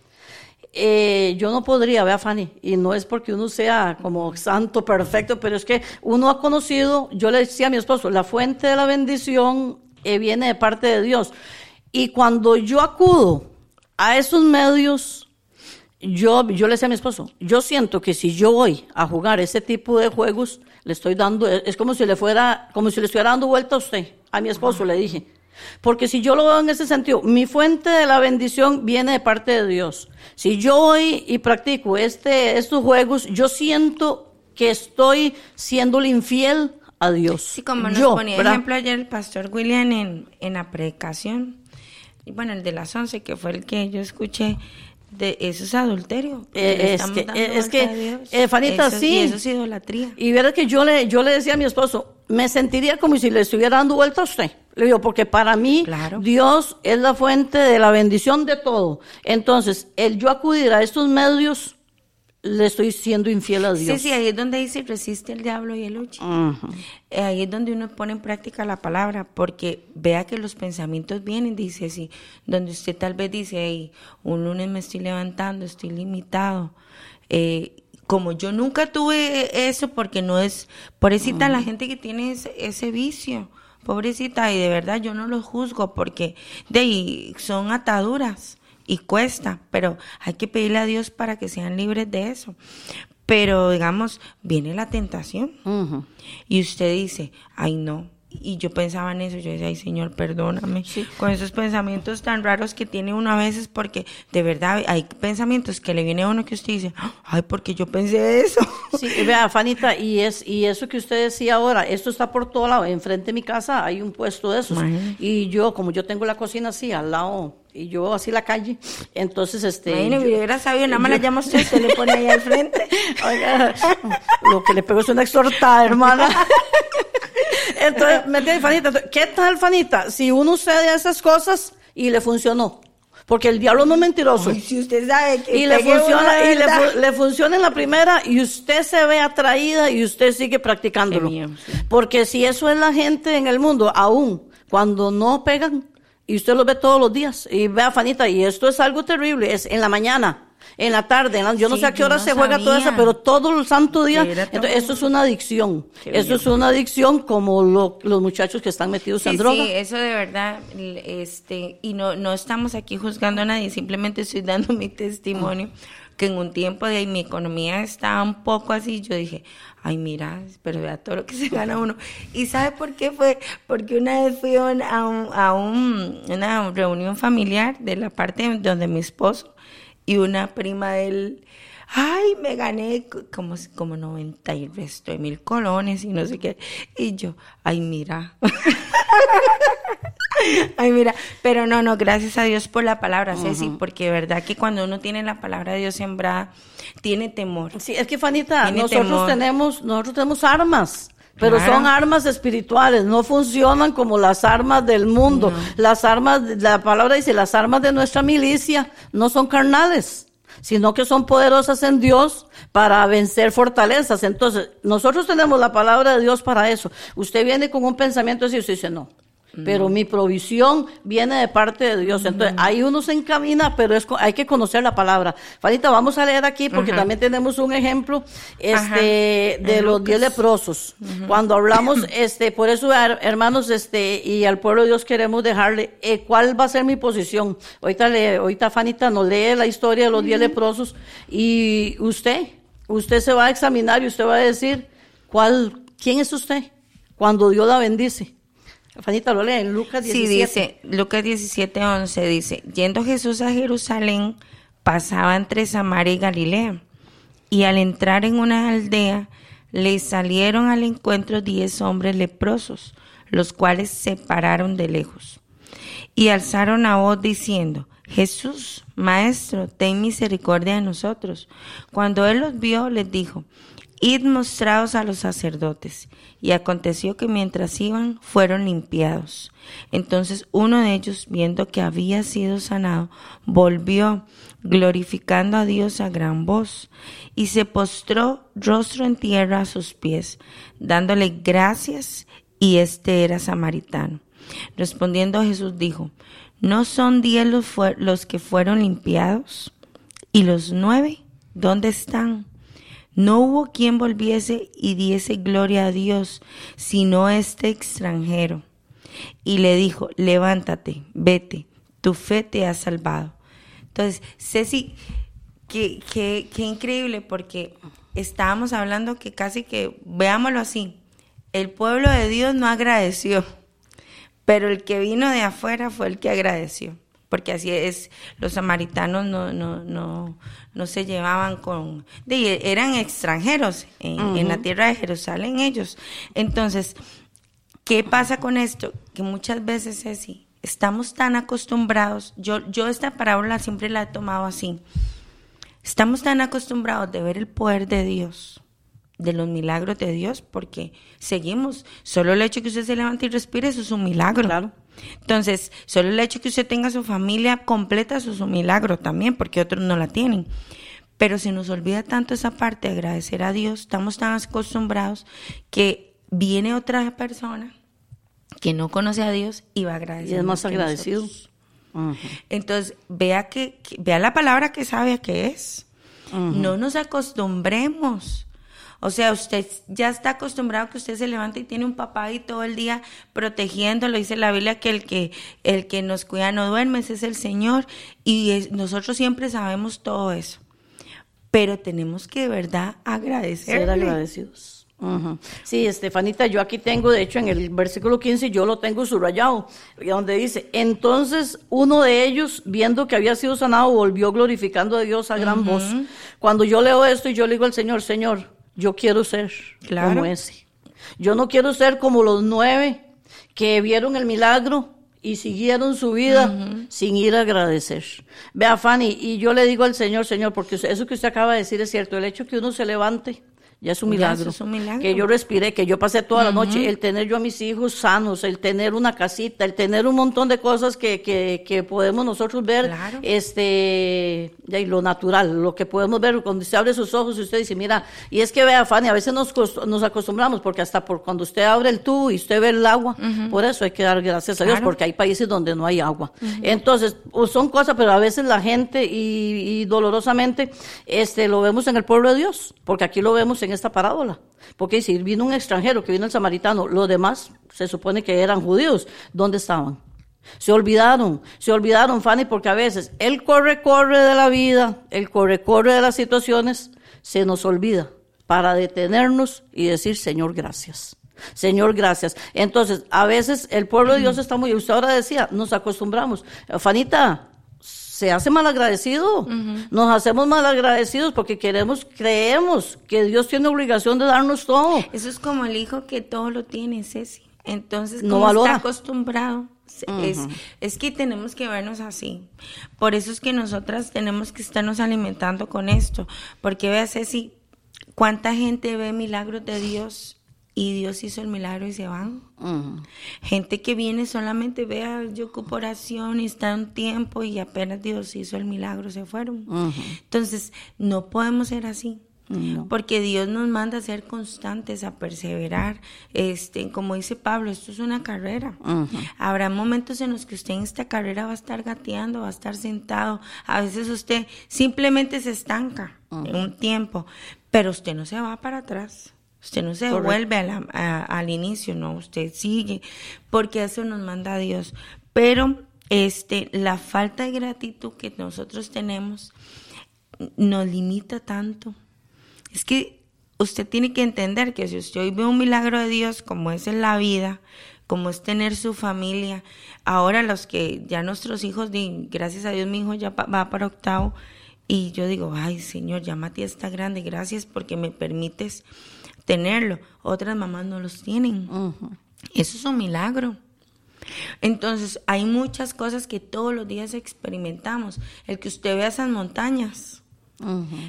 [0.77, 5.39] eh, yo no podría, vea Fanny, y no es porque uno sea como santo perfecto,
[5.39, 8.75] pero es que uno ha conocido, yo le decía a mi esposo, la fuente de
[8.75, 11.33] la bendición eh, viene de parte de Dios.
[11.97, 13.45] Y cuando yo acudo
[13.97, 15.29] a esos medios,
[16.01, 19.39] yo, yo le decía a mi esposo, yo siento que si yo voy a jugar
[19.39, 23.07] ese tipo de juegos, le estoy dando, es como si le fuera, como si le
[23.07, 25.29] estuviera dando vuelta a usted, a mi esposo, le dije.
[25.81, 29.21] Porque si yo lo veo en ese sentido, mi fuente de la bendición viene de
[29.21, 30.09] parte de Dios.
[30.35, 37.13] Si yo voy y practico este, estos juegos, yo siento que estoy siendo infiel a
[37.13, 37.43] Dios.
[37.43, 41.64] Sí, como nos ponía ejemplo ayer el pastor William en, en la predicación,
[42.33, 44.57] bueno, el de las once, que fue el que yo escuché,
[45.11, 46.47] de eso es adulterio.
[46.55, 49.15] Eh, es, que, eh, es que, eh, Fanita, sí.
[49.15, 50.13] Y eso es idolatría.
[50.17, 53.31] Y ver que yo le, yo le decía a mi esposo, me sentiría como si
[53.31, 54.51] le estuviera dando vuelta a usted.
[54.75, 55.87] Le digo, porque para mí
[56.21, 58.99] Dios es la fuente de la bendición de todo.
[59.23, 61.74] Entonces, el yo acudir a estos medios,
[62.45, 64.01] le estoy siendo infiel a Dios.
[64.01, 66.23] Sí, sí, ahí es donde dice resiste el diablo y el lucha.
[67.11, 71.57] Ahí es donde uno pone en práctica la palabra, porque vea que los pensamientos vienen,
[71.57, 72.11] dice así,
[72.47, 73.93] donde usted tal vez dice,
[74.23, 76.75] un lunes me estoy levantando, estoy limitado.
[77.31, 80.69] Eh, como yo nunca tuve eso, porque no es,
[80.99, 83.49] pobrecita la gente que tiene ese, ese vicio,
[83.85, 86.35] pobrecita, y de verdad yo no los juzgo, porque
[86.69, 91.77] de ahí son ataduras y cuesta, pero hay que pedirle a Dios para que sean
[91.77, 92.55] libres de eso.
[93.27, 95.53] Pero digamos, viene la tentación
[96.49, 98.11] y usted dice, ay no.
[98.41, 100.85] Y yo pensaba en eso, yo decía, ay Señor, perdóname,
[101.19, 105.81] con esos pensamientos tan raros que tiene uno a veces, porque de verdad hay pensamientos
[105.81, 106.93] que le viene a uno que usted dice,
[107.25, 108.61] ay, porque yo pensé eso.
[108.99, 112.69] Sí, vea, Fanita, y es y eso que usted decía ahora, esto está por todo
[112.69, 112.85] lado.
[112.85, 114.77] Enfrente de mi casa hay un puesto de esos.
[114.79, 115.17] Imagínese.
[115.19, 118.77] Y yo, como yo tengo la cocina así al lado, y yo así la calle,
[119.15, 119.91] entonces este.
[119.91, 122.87] Imagínate, yo- hubiera sabido, nada más la llama usted, se le pone ahí al frente.
[123.27, 123.75] Oiga,
[124.51, 126.29] lo que le pegó es una exhortada, hermana.
[127.81, 128.89] Entonces, ¿me entiende, Fanita?
[128.89, 130.11] Entonces, ¿Qué tal, Fanita?
[130.11, 132.81] Si uno sucede esas cosas y le funcionó.
[133.27, 134.51] Porque el diablo no es mentiroso.
[134.51, 138.43] Ay, si usted sabe que y le funciona, y le, funciona en la primera y
[138.43, 141.31] usted se ve atraída y usted sigue practicándolo.
[141.31, 141.47] Sí.
[141.89, 145.89] Porque si eso es la gente en el mundo, aún cuando no pegan,
[146.27, 149.55] y usted lo ve todos los días, y vea, Fanita, y esto es algo terrible,
[149.55, 152.17] es en la mañana, en la tarde, en la- yo no sé a qué hora
[152.17, 152.89] no se juega todo sabía.
[152.89, 156.17] eso, pero todo el santo día, entonces, esto es una adicción, bien.
[156.17, 159.65] es una adicción como lo- los muchachos que están metidos Sí, en droga.
[159.65, 164.43] sí, eso de verdad, este, y no, no estamos aquí juzgando a nadie, simplemente estoy
[164.43, 165.71] dando mi testimonio,
[166.17, 169.43] que en un tiempo de ahí mi economía estaba un poco así, yo dije,
[169.83, 171.97] ay mira, pero vea todo lo que se gana uno.
[172.33, 173.39] ¿Y sabe por qué fue?
[173.67, 178.11] Porque una vez fui a, un- a, un- a un- una reunión familiar de la
[178.11, 179.54] parte donde mi esposo
[180.07, 181.45] y una prima de él,
[181.89, 186.57] ay, me gané como, como 90 y resto de mil colones y no sé qué.
[186.97, 188.35] Y yo, ay, mira.
[190.77, 194.43] Ay, mira, pero no, no, gracias a Dios por la palabra, Ceci, porque de verdad
[194.43, 196.53] que cuando uno tiene la palabra de Dios sembrada,
[197.01, 197.81] tiene temor.
[197.81, 199.27] Sí, es que Fanita, nosotros temor.
[199.29, 201.73] tenemos, nosotros tenemos armas, pero Claro.
[201.73, 205.53] son armas espirituales, no funcionan como las armas del mundo.
[205.77, 210.29] Las armas, la palabra dice, las armas de nuestra milicia no son carnales,
[210.61, 214.23] sino que son poderosas en Dios para vencer fortalezas.
[214.23, 216.91] Entonces, nosotros tenemos la palabra de Dios para eso.
[217.17, 219.09] Usted viene con un pensamiento así y usted dice, no.
[219.65, 222.25] Pero mi provisión viene de parte de Dios.
[222.25, 225.35] Entonces, ahí uno se encamina, pero es, hay que conocer la palabra.
[225.61, 227.01] Fanita, vamos a leer aquí porque Ajá.
[227.03, 228.25] también tenemos un ejemplo
[228.59, 228.97] este, Ajá.
[228.97, 230.97] de En los diez leprosos.
[231.27, 235.95] Cuando hablamos, este, por eso, her- hermanos, este, y al pueblo de Dios queremos dejarle,
[236.03, 237.57] eh, ¿cuál va a ser mi posición?
[237.83, 240.95] Ahorita, le, ahorita Fanita nos lee la historia de los diez leprosos
[241.29, 242.49] y usted,
[242.89, 244.87] usted se va a examinar y usted va a decir,
[245.29, 246.65] ¿cuál, quién es usted?
[247.17, 248.35] Cuando Dios la bendice.
[249.01, 250.27] Fanita lo lee en Lucas 17.
[250.27, 254.37] Sí, dice, Lucas 17, 11 dice, yendo Jesús a Jerusalén,
[254.83, 256.83] pasaba entre Samaria y Galilea,
[257.51, 259.29] y al entrar en una aldea,
[259.73, 262.95] le salieron al encuentro diez hombres leprosos,
[263.29, 265.41] los cuales se pararon de lejos,
[266.15, 271.49] y alzaron a voz diciendo, Jesús, Maestro, ten misericordia de nosotros.
[271.91, 273.45] Cuando él los vio, les dijo,
[274.07, 276.11] Id mostrados a los sacerdotes.
[276.43, 279.51] Y aconteció que mientras iban, fueron limpiados.
[279.93, 283.09] Entonces uno de ellos, viendo que había sido sanado,
[283.47, 284.27] volvió,
[284.63, 286.91] glorificando a Dios a gran voz,
[287.35, 290.39] y se postró rostro en tierra a sus pies,
[290.79, 292.27] dándole gracias,
[292.59, 294.21] y este era samaritano.
[294.77, 296.11] Respondiendo Jesús dijo,
[296.61, 297.65] ¿no son diez los,
[297.97, 299.73] los que fueron limpiados?
[300.31, 301.21] ¿Y los nueve?
[301.55, 302.45] ¿Dónde están?
[303.15, 306.43] No hubo quien volviese y diese gloria a Dios,
[306.77, 308.63] sino este extranjero.
[309.45, 311.67] Y le dijo, levántate, vete,
[312.01, 313.35] tu fe te ha salvado.
[313.83, 314.95] Entonces, Ceci,
[315.69, 317.75] qué, qué, qué increíble, porque
[318.15, 321.01] estábamos hablando que casi que, veámoslo así,
[321.53, 323.45] el pueblo de Dios no agradeció,
[324.45, 326.97] pero el que vino de afuera fue el que agradeció.
[327.35, 330.39] Porque así es, los samaritanos no, no, no,
[330.73, 332.07] no se llevaban con...
[332.27, 335.99] de- eran extranjeros en, en la tierra de Jerusalén ellos.
[336.35, 336.95] Entonces,
[337.83, 338.93] ¿qué pasa con esto?
[339.15, 340.47] Que muchas veces es así.
[340.63, 344.79] Estamos tan acostumbrados, yo, yo esta parábola siempre la he tomado así.
[345.83, 348.63] Estamos tan acostumbrados de ver el poder de Dios,
[349.19, 351.85] de los milagros de Dios, porque seguimos.
[352.05, 354.45] Solo el hecho que usted se levante y respire, eso es un milagro.
[354.45, 354.71] Claro.
[355.21, 359.61] Entonces, solo el hecho que usted tenga su familia completa, es un milagro también, porque
[359.61, 360.47] otros no la tienen.
[361.17, 365.27] Pero se nos olvida tanto esa parte de agradecer a Dios, estamos tan acostumbrados
[365.71, 367.75] que viene otra persona
[368.61, 370.37] que no conoce a Dios y va a agradecer.
[370.37, 371.23] Y es más agradecido.
[372.51, 375.87] Entonces, vea que, que- vea la palabra que sabe que es.
[376.33, 378.47] No nos acostumbremos.
[379.05, 382.39] O sea, usted ya está acostumbrado que usted se levanta y tiene un papá ahí
[382.41, 383.03] todo el día
[383.35, 384.17] protegiéndolo.
[384.17, 385.31] Dice la Biblia que el que,
[385.63, 387.85] el que nos cuida no duerme, ese es el Señor.
[388.25, 390.61] Y nosotros siempre sabemos todo eso.
[391.51, 393.81] Pero tenemos que de verdad agradecer.
[393.81, 394.87] Ser agradecidos.
[395.65, 399.69] Sí, Estefanita, yo aquí tengo, de hecho, en el versículo 15, yo lo tengo subrayado,
[400.03, 405.31] donde dice, entonces uno de ellos, viendo que había sido sanado, volvió glorificando a Dios
[405.31, 405.85] a gran voz.
[406.39, 409.53] Cuando yo leo esto y yo le digo al Señor, Señor, yo quiero ser
[409.89, 410.67] como ese.
[411.19, 413.03] Yo no quiero ser como los nueve
[413.55, 414.91] que vieron el milagro
[415.23, 418.05] y siguieron su vida sin ir a agradecer.
[418.53, 421.59] Vea, Fanny, y yo le digo al Señor, Señor, porque eso que usted acaba de
[421.59, 423.43] decir es cierto, el hecho que uno se levante
[423.85, 424.51] ya es un milagro.
[424.99, 427.93] Que yo respiré, que yo pasé toda la noche, el tener yo a mis hijos
[427.93, 432.25] sanos, el tener una casita, el tener un montón de cosas que, que, que podemos
[432.25, 437.37] nosotros ver, este, y lo natural, lo que podemos ver cuando usted abre sus ojos
[437.37, 439.53] y usted dice, mira, y es que vea, Fanny, a veces nos,
[439.87, 443.15] nos acostumbramos, porque hasta por cuando usted abre el tubo y usted ve el agua,
[443.51, 446.33] por eso hay que dar gracias a Dios, porque hay países donde no hay agua.
[446.63, 447.17] Entonces,
[447.53, 450.71] son cosas, pero a veces la gente, y, y dolorosamente,
[451.05, 454.39] este, lo vemos en el pueblo de Dios, porque aquí lo vemos en esta parábola.
[454.77, 458.61] Porque si vino un extranjero, que vino el samaritano, los demás se supone que eran
[458.61, 459.99] judíos, ¿dónde estaban?
[460.59, 465.31] Se olvidaron, se olvidaron, Fanny, porque a veces el corre, corre de la vida, el
[465.31, 466.91] corre, corre de las situaciones,
[467.23, 468.11] se nos olvida
[468.47, 471.17] para detenernos y decir, Señor, gracias.
[471.55, 472.37] Señor, gracias.
[472.53, 476.45] Entonces, a veces el pueblo de Dios está muy, usted ahora decía, nos acostumbramos.
[476.79, 477.49] Fanita,
[478.25, 479.47] se hace mal agradecido.
[479.91, 485.05] Nos hacemos mal agradecidos porque queremos, creemos que Dios tiene obligación de darnos todo.
[485.13, 487.43] Eso es como el hijo que todo lo tiene, Ceci.
[487.65, 489.67] Entonces, no está acostumbrado.
[490.23, 490.39] Es,
[490.81, 492.49] es, que tenemos que vernos así.
[492.99, 496.27] Por eso es que nosotras tenemos que estarnos alimentando con esto.
[496.63, 497.53] Porque vea, Ceci,
[498.15, 500.39] cuánta gente ve milagros de Dios
[500.75, 502.43] y Dios hizo el milagro y se van.
[503.43, 508.35] Gente que viene solamente, vea, yo ocupo oración y está un tiempo y apenas Dios
[508.35, 509.67] hizo el milagro, se fueron.
[510.23, 512.21] Entonces, no podemos ser así.
[512.91, 516.01] Porque Dios nos manda a ser constantes, a perseverar.
[516.35, 518.77] Este, como dice Pablo, esto es una carrera.
[519.39, 522.51] Habrá momentos en los que usted en esta carrera va a estar gateando, va a
[522.51, 523.41] estar sentado.
[523.65, 527.27] A veces usted simplemente se estanca en un tiempo,
[527.71, 529.35] pero usted no se va para atrás.
[529.65, 530.57] Usted no se vuelve
[530.93, 533.01] al inicio, no, usted sigue,
[533.49, 534.95] porque eso nos manda Dios.
[535.33, 539.55] Pero este, la falta de gratitud que nosotros tenemos
[540.59, 541.95] nos limita tanto.
[542.73, 543.23] Es que
[543.59, 546.87] usted tiene que entender que si usted hoy ve un milagro de Dios, como es
[546.87, 547.63] en la vida,
[548.07, 549.65] como es tener su familia,
[550.05, 554.35] ahora los que ya nuestros hijos, gracias a Dios mi hijo ya va para octavo,
[554.87, 558.85] y yo digo, ay Señor, ya Mati está grande, gracias porque me permites
[559.45, 559.99] tenerlo.
[560.23, 561.69] Otras mamás no los tienen.
[562.55, 563.57] Eso es un milagro.
[564.61, 568.21] Entonces, hay muchas cosas que todos los días experimentamos.
[568.47, 570.23] El que usted vea esas montañas,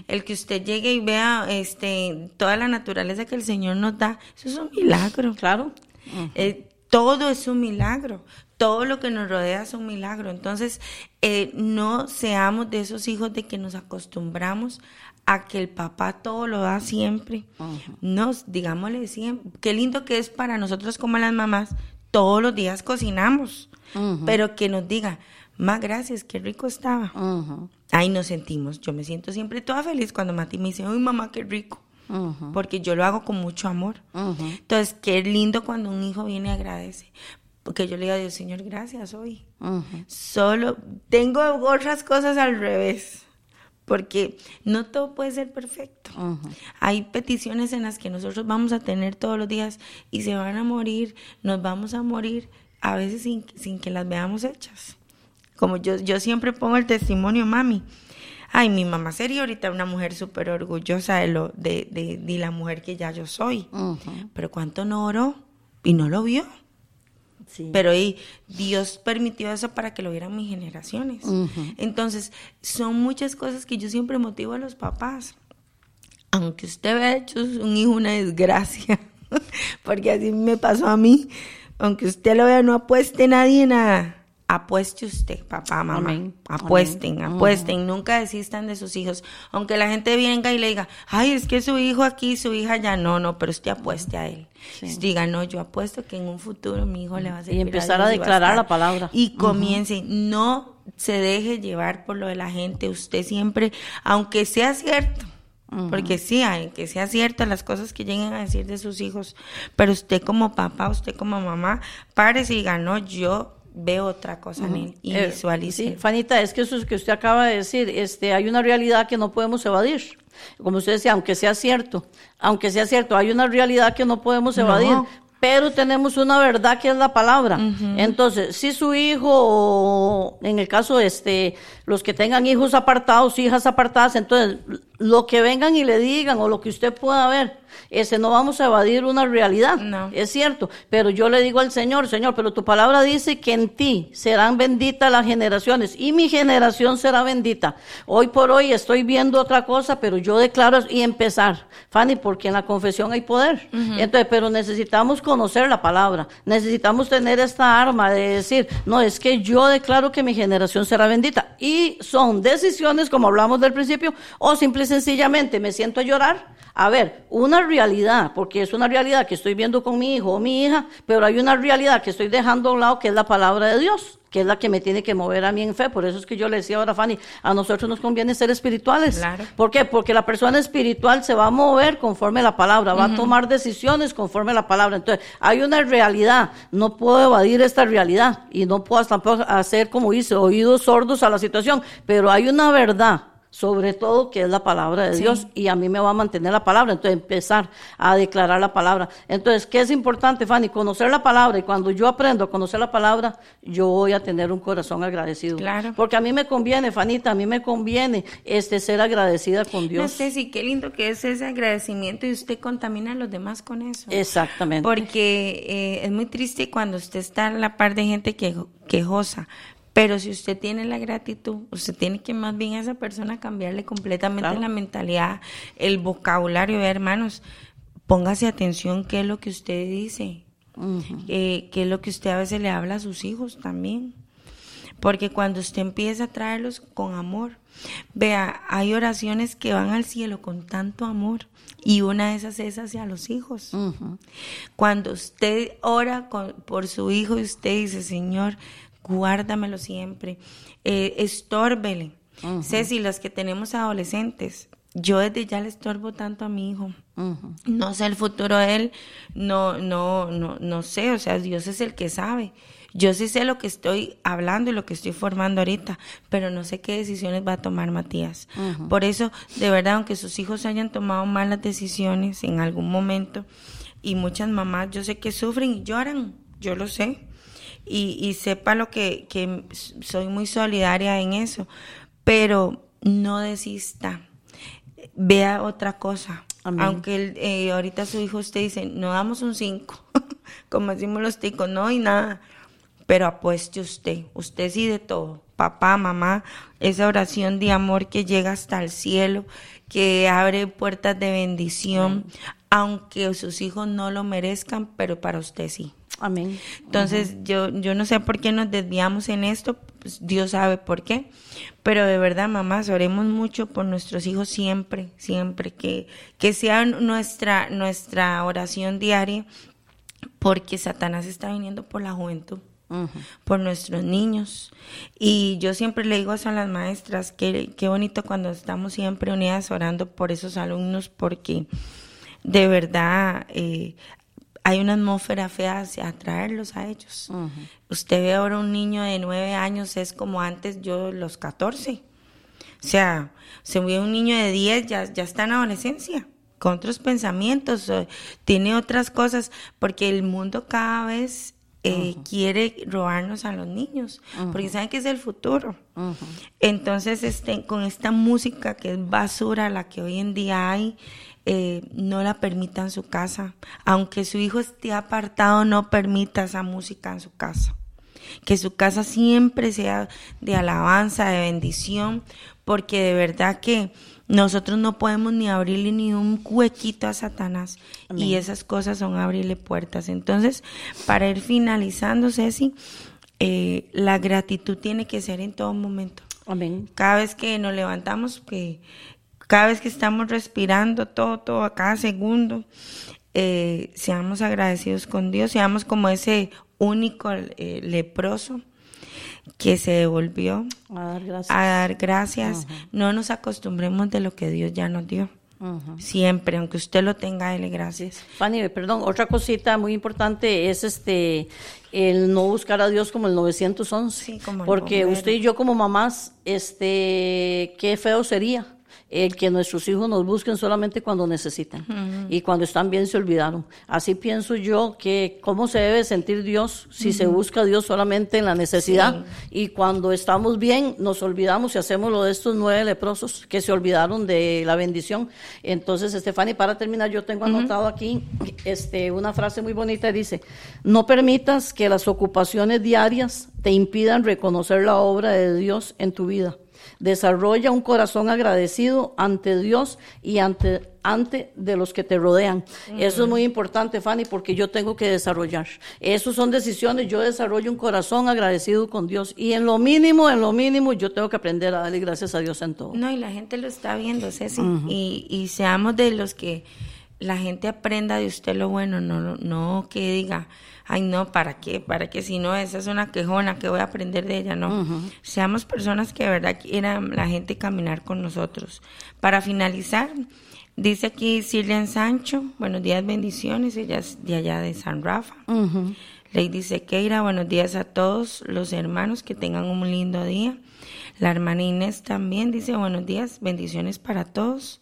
[0.07, 4.19] el que usted llegue y vea este, toda la naturaleza que el Señor nos da,
[4.37, 5.33] eso es un milagro.
[5.35, 5.71] Claro.
[6.35, 8.23] Eh, todo es un milagro.
[8.57, 10.29] Todo lo que nos rodea es un milagro.
[10.29, 10.79] Entonces,
[11.21, 14.79] eh, no seamos de esos hijos de que nos acostumbramos
[15.25, 17.45] a que el papá todo lo da siempre.
[18.01, 21.75] Nos, digámosle siempre, qué lindo que es para nosotros como las mamás,
[22.11, 23.69] todos los días cocinamos,
[24.25, 25.19] pero que nos diga,
[25.57, 27.11] más gracias, qué rico estaba.
[27.91, 31.31] Ahí nos sentimos, yo me siento siempre toda feliz cuando Mati me dice, uy mamá,
[31.31, 31.81] qué rico.
[32.53, 33.95] Porque yo lo hago con mucho amor.
[34.13, 37.11] Entonces, qué lindo cuando un hijo viene y agradece.
[37.63, 39.43] Porque yo le digo a Dios, Señor, gracias hoy.
[40.05, 40.77] Solo
[41.09, 43.24] tengo otras cosas al revés
[43.85, 46.11] porque no todo puede ser perfecto.
[46.79, 49.79] Hay peticiones en las que nosotros vamos a tener todos los días
[50.11, 52.49] y se van a morir, nos vamos a morir,
[52.81, 54.97] a veces sin, sin que las veamos hechas.
[55.55, 57.81] Como yo, yo siempre pongo el testimonio, mami.
[58.51, 62.51] Ay, mi mamá sería ahorita una mujer súper orgullosa de, lo, de, de, de, la
[62.51, 63.67] mujer que ya yo soy.
[64.33, 65.35] Pero ¿cuánto no oró?
[65.83, 66.45] Y no lo vio.
[67.71, 68.17] Pero y
[68.47, 71.23] Dios permitió eso para que lo vieran mis generaciones.
[71.77, 72.31] Entonces,
[72.61, 75.35] son muchas cosas que yo siempre motivo a los papás.
[76.31, 78.99] Aunque usted vea hecho un hijo una desgracia,
[79.83, 81.29] porque así me pasó a mí.
[81.77, 86.31] Aunque usted lo vea, no apueste nadie nada apueste usted, papá, mamá.
[86.47, 87.87] Apuesten, apuesten.
[87.87, 89.23] Nunca desistan de sus hijos.
[89.51, 92.77] Aunque la gente venga y le diga, ay, es que su hijo aquí, su hija
[92.77, 92.97] ya.
[92.97, 94.47] No, no, pero usted apueste a él.
[94.99, 97.61] Diga, no, yo apuesto que en un futuro mi hijo le va a servir Y
[97.61, 99.09] empezar a, declarar la palabra.
[99.11, 100.03] Y comience.
[100.05, 102.89] No se deje llevar por lo de la gente.
[102.89, 103.71] Usted siempre,
[104.03, 105.25] aunque sea cierto,
[105.89, 109.35] porque sí, aunque sea cierto las cosas que lleguen a decir de sus hijos,
[109.75, 111.81] pero usted como papá, usted como mamá,
[112.13, 115.83] párese y ganó, yo veo otra cosa en él y Eh, visualice.
[115.91, 119.07] sí, Fanita, es que eso es que usted acaba de decir, este, hay una realidad
[119.07, 120.17] que no podemos evadir.
[120.61, 122.05] Como usted decía, aunque sea cierto,
[122.39, 124.89] aunque sea cierto, hay una realidad que no podemos evadir.
[124.91, 125.07] No.
[125.39, 127.59] Pero tenemos una verdad que es la palabra.
[127.97, 131.55] Entonces, si su hijo, o en el caso este,
[131.85, 134.57] los que tengan hijos apartados, hijas apartadas, entonces
[134.97, 137.57] lo que vengan y le digan o lo que usted pueda ver,
[137.89, 139.77] ese no vamos a evadir una realidad.
[139.77, 140.09] No.
[140.13, 143.69] Es cierto, pero yo le digo al Señor, Señor, pero tu palabra dice que en
[143.69, 147.75] ti serán benditas las generaciones y mi generación será bendita.
[148.05, 152.53] Hoy por hoy estoy viendo otra cosa, pero yo declaro y empezar, Fanny, porque en
[152.53, 153.69] la confesión hay poder.
[153.71, 159.41] Entonces, pero necesitamos conocer la palabra, necesitamos tener esta arma de decir, no, es que
[159.41, 161.55] yo declaro que mi generación será bendita.
[161.59, 166.54] Y son decisiones, como hablamos del principio, o simple y sencillamente me siento a llorar
[166.77, 170.39] a ver, una realidad, porque es una realidad que estoy viendo con mi hijo o
[170.39, 173.25] mi hija, pero hay una realidad que estoy dejando a un lado que es la
[173.25, 175.89] palabra de Dios, que es la que me tiene que mover a mí en fe.
[175.89, 179.19] Por eso es que yo le decía ahora, Fanny, a nosotros nos conviene ser espirituales.
[179.19, 179.45] Claro.
[179.55, 179.85] ¿Por qué?
[179.85, 184.13] Porque la persona espiritual se va a mover conforme la palabra, va a tomar decisiones
[184.13, 184.97] conforme la palabra.
[184.97, 190.11] Entonces, hay una realidad, no puedo evadir esta realidad y no puedo tampoco hacer, como
[190.11, 194.65] dice, oídos sordos a la situación, pero hay una verdad sobre todo que es la
[194.65, 195.21] palabra de Sí.
[195.21, 198.73] Dios y a mí me va a mantener la palabra, entonces empezar a declarar la
[198.73, 199.07] palabra.
[199.29, 200.67] Entonces, ¿qué es importante, Fanny?
[200.67, 204.51] Conocer la palabra y cuando yo aprendo a conocer la palabra, yo voy a tener
[204.51, 205.55] un corazón agradecido.
[205.55, 205.93] Claro.
[205.95, 209.87] Porque a mí me conviene, Fanita, a mí me conviene este ser agradecida con No
[209.89, 210.11] Dios.
[210.11, 213.81] sé si qué lindo que es ese agradecimiento y usted contamina a los demás con
[213.83, 214.07] eso.
[214.09, 214.83] Exactamente.
[214.83, 218.53] Porque eh, es muy triste cuando usted está a la par de gente que,
[218.89, 219.47] quejosa.
[219.95, 223.85] Pero si usted tiene la gratitud, usted tiene que más bien a esa persona cambiarle
[223.85, 224.59] completamente Claro.
[224.59, 225.39] la mentalidad,
[225.77, 226.81] el vocabulario.
[226.81, 227.41] Hermanos,
[228.05, 230.43] póngase atención qué es lo que usted dice,
[231.29, 234.13] eh, qué es lo que usted a veces le habla a sus hijos también.
[234.99, 237.53] Porque cuando usted empieza a traerlos con amor,
[238.13, 241.47] vea, hay oraciones que van al cielo con tanto amor
[241.83, 243.71] y una de esas es hacia los hijos.
[244.75, 248.57] Cuando usted ora con- por su hijo y usted dice, Señor,
[249.07, 250.37] guárdamelo siempre,
[250.83, 252.11] eh, estórbele.
[252.63, 256.91] Ceci, los que tenemos adolescentes, yo desde ya le estorbo tanto a mi hijo.
[257.65, 258.91] No sé el futuro de él,
[259.33, 262.51] no, no, no, no sé, o sea, Dios es el que sabe.
[262.93, 265.99] Yo sí sé lo que estoy hablando y lo que estoy formando ahorita,
[266.29, 268.47] pero no sé qué decisiones va a tomar Matías.
[268.89, 273.45] Por eso, de verdad, aunque sus hijos hayan tomado malas decisiones en algún momento,
[274.01, 277.27] y muchas mamás, yo sé que sufren y lloran, yo lo sé.
[277.85, 279.63] Y, y sepa lo que, que
[280.01, 281.67] soy muy solidaria en eso,
[282.23, 284.21] pero no desista
[285.15, 286.43] vea otra cosa.
[286.63, 286.85] Amén.
[286.85, 290.03] Aunque él, eh, ahorita su hijo usted dice, no damos un 5,
[290.69, 292.41] como decimos los ticos, no hay nada.
[293.05, 296.43] Pero apueste usted, usted sí de todo, papá, mamá,
[296.79, 299.45] esa oración de amor que llega hasta el cielo,
[299.87, 302.25] que abre puertas de bendición,
[302.71, 305.93] aunque sus hijos no lo merezcan, pero para usted sí.
[306.19, 306.59] Amén.
[306.79, 311.03] Entonces, yo, yo no sé por qué nos desviamos en esto, pues Dios sabe por
[311.03, 311.29] qué,
[311.83, 316.07] pero de verdad, mamás, oremos mucho por nuestros hijos siempre, siempre, que,
[316.37, 319.45] que sea nuestra, nuestra oración diaria,
[320.39, 322.59] porque Satanás está viniendo por la juventud,
[323.43, 324.71] por nuestros niños.
[325.19, 329.69] Y yo siempre le digo a las maestras, que qué bonito cuando estamos siempre unidas
[329.69, 331.65] orando por esos alumnos, porque
[332.43, 333.95] de verdad eh,
[334.65, 337.29] hay una atmósfera fea hacia atraerlos a ellos.
[337.87, 342.01] Usted ve ahora un niño de nueve años, es como antes yo los 14.
[342.83, 346.97] O sea, se ve un niño de 10, ya, ya está en adolescencia, con otros
[346.97, 348.07] pensamientos, eh,
[348.43, 351.53] tiene otras cosas, porque el mundo cada vez
[351.85, 354.21] eh, quiere robarnos a los niños,
[354.51, 355.75] porque saben que es el futuro.
[356.59, 360.97] Entonces, este, con esta música que es basura, la que hoy en día hay,
[361.45, 363.53] eh, no la permita en su casa.
[363.85, 367.75] Aunque su hijo esté apartado, no permita esa música en su casa.
[368.43, 370.09] Que su casa siempre sea
[370.41, 372.23] de alabanza, de bendición,
[372.63, 373.91] porque de verdad que
[374.27, 377.77] nosotros no podemos ni abrirle ni un huequito a Satanás.
[378.15, 380.09] Y esas cosas son abrirle puertas.
[380.09, 380.63] Entonces,
[381.05, 382.73] para ir finalizando, Ceci,
[383.39, 386.23] eh, la gratitud tiene que ser en todo momento.
[386.47, 386.89] Amén.
[386.95, 388.79] Cada vez que nos levantamos, que
[389.47, 392.63] cada vez que estamos respirando, todo, todo, a cada segundo,
[393.33, 398.61] eh, seamos agradecidos con Dios, seamos como ese único eh, leproso
[399.57, 401.55] que se devolvió A dar gracias.
[401.55, 402.67] a dar gracias.
[402.91, 405.29] No nos acostumbremos de lo que Dios ya nos dio.
[405.97, 408.23] Siempre, aunque usted lo tenga, dele gracias.
[408.37, 411.47] Fanny, perdón, otra cosita muy importante es este
[411.91, 414.25] el no buscar a Dios como el 911.
[414.25, 418.74] Sí, como porque usted y yo como mamás, este, qué feo sería
[419.15, 421.85] el que nuestros hijos nos busquen solamente cuando necesitan
[422.29, 423.65] y cuando están bien se olvidaron.
[423.87, 428.37] Así pienso yo que cómo se debe sentir Dios si se busca a Dios solamente
[428.37, 432.83] en la necesidad y cuando estamos bien nos olvidamos y hacemos lo de estos nueve
[432.83, 435.29] leprosos que se olvidaron de la bendición.
[435.63, 438.23] Entonces, Estefani, para terminar, yo tengo anotado aquí
[438.65, 440.41] este, una frase muy bonita, dice,
[440.83, 446.27] no permitas que las ocupaciones diarias te impidan reconocer la obra de Dios en tu
[446.27, 446.57] vida.
[446.99, 452.63] Desarrolla un corazón agradecido ante Dios y ante, ante de los que te rodean.
[452.97, 455.67] Eso es muy importante, Fanny, porque yo tengo que desarrollar.
[455.99, 457.07] Esas son decisiones.
[457.07, 459.33] Yo desarrollo un corazón agradecido con Dios.
[459.37, 462.39] Y en lo mínimo, en lo mínimo, yo tengo que aprender a darle gracias a
[462.39, 462.93] Dios en todo.
[462.95, 464.61] No, y la gente lo está viendo, Ceci.
[464.87, 466.63] y, y seamos de los que
[467.25, 470.47] la gente aprenda de usted lo bueno, no, no que diga,
[470.85, 471.79] ay no, ¿para qué?
[471.79, 472.21] ¿Para qué?
[472.21, 474.55] Si no, esa es una quejona, que voy a aprender de ella?
[474.55, 474.85] No.
[475.21, 478.81] Seamos personas que de verdad quieran la gente caminar con nosotros.
[479.19, 480.09] Para finalizar,
[480.75, 485.35] dice aquí Sirlen Sancho, buenos días, bendiciones, ella es de allá de San Rafa.
[486.35, 490.57] Lady Sequeira, buenos días a todos los hermanos, que tengan un lindo día.
[491.17, 494.81] La hermana Inés también dice buenos días, bendiciones para todos.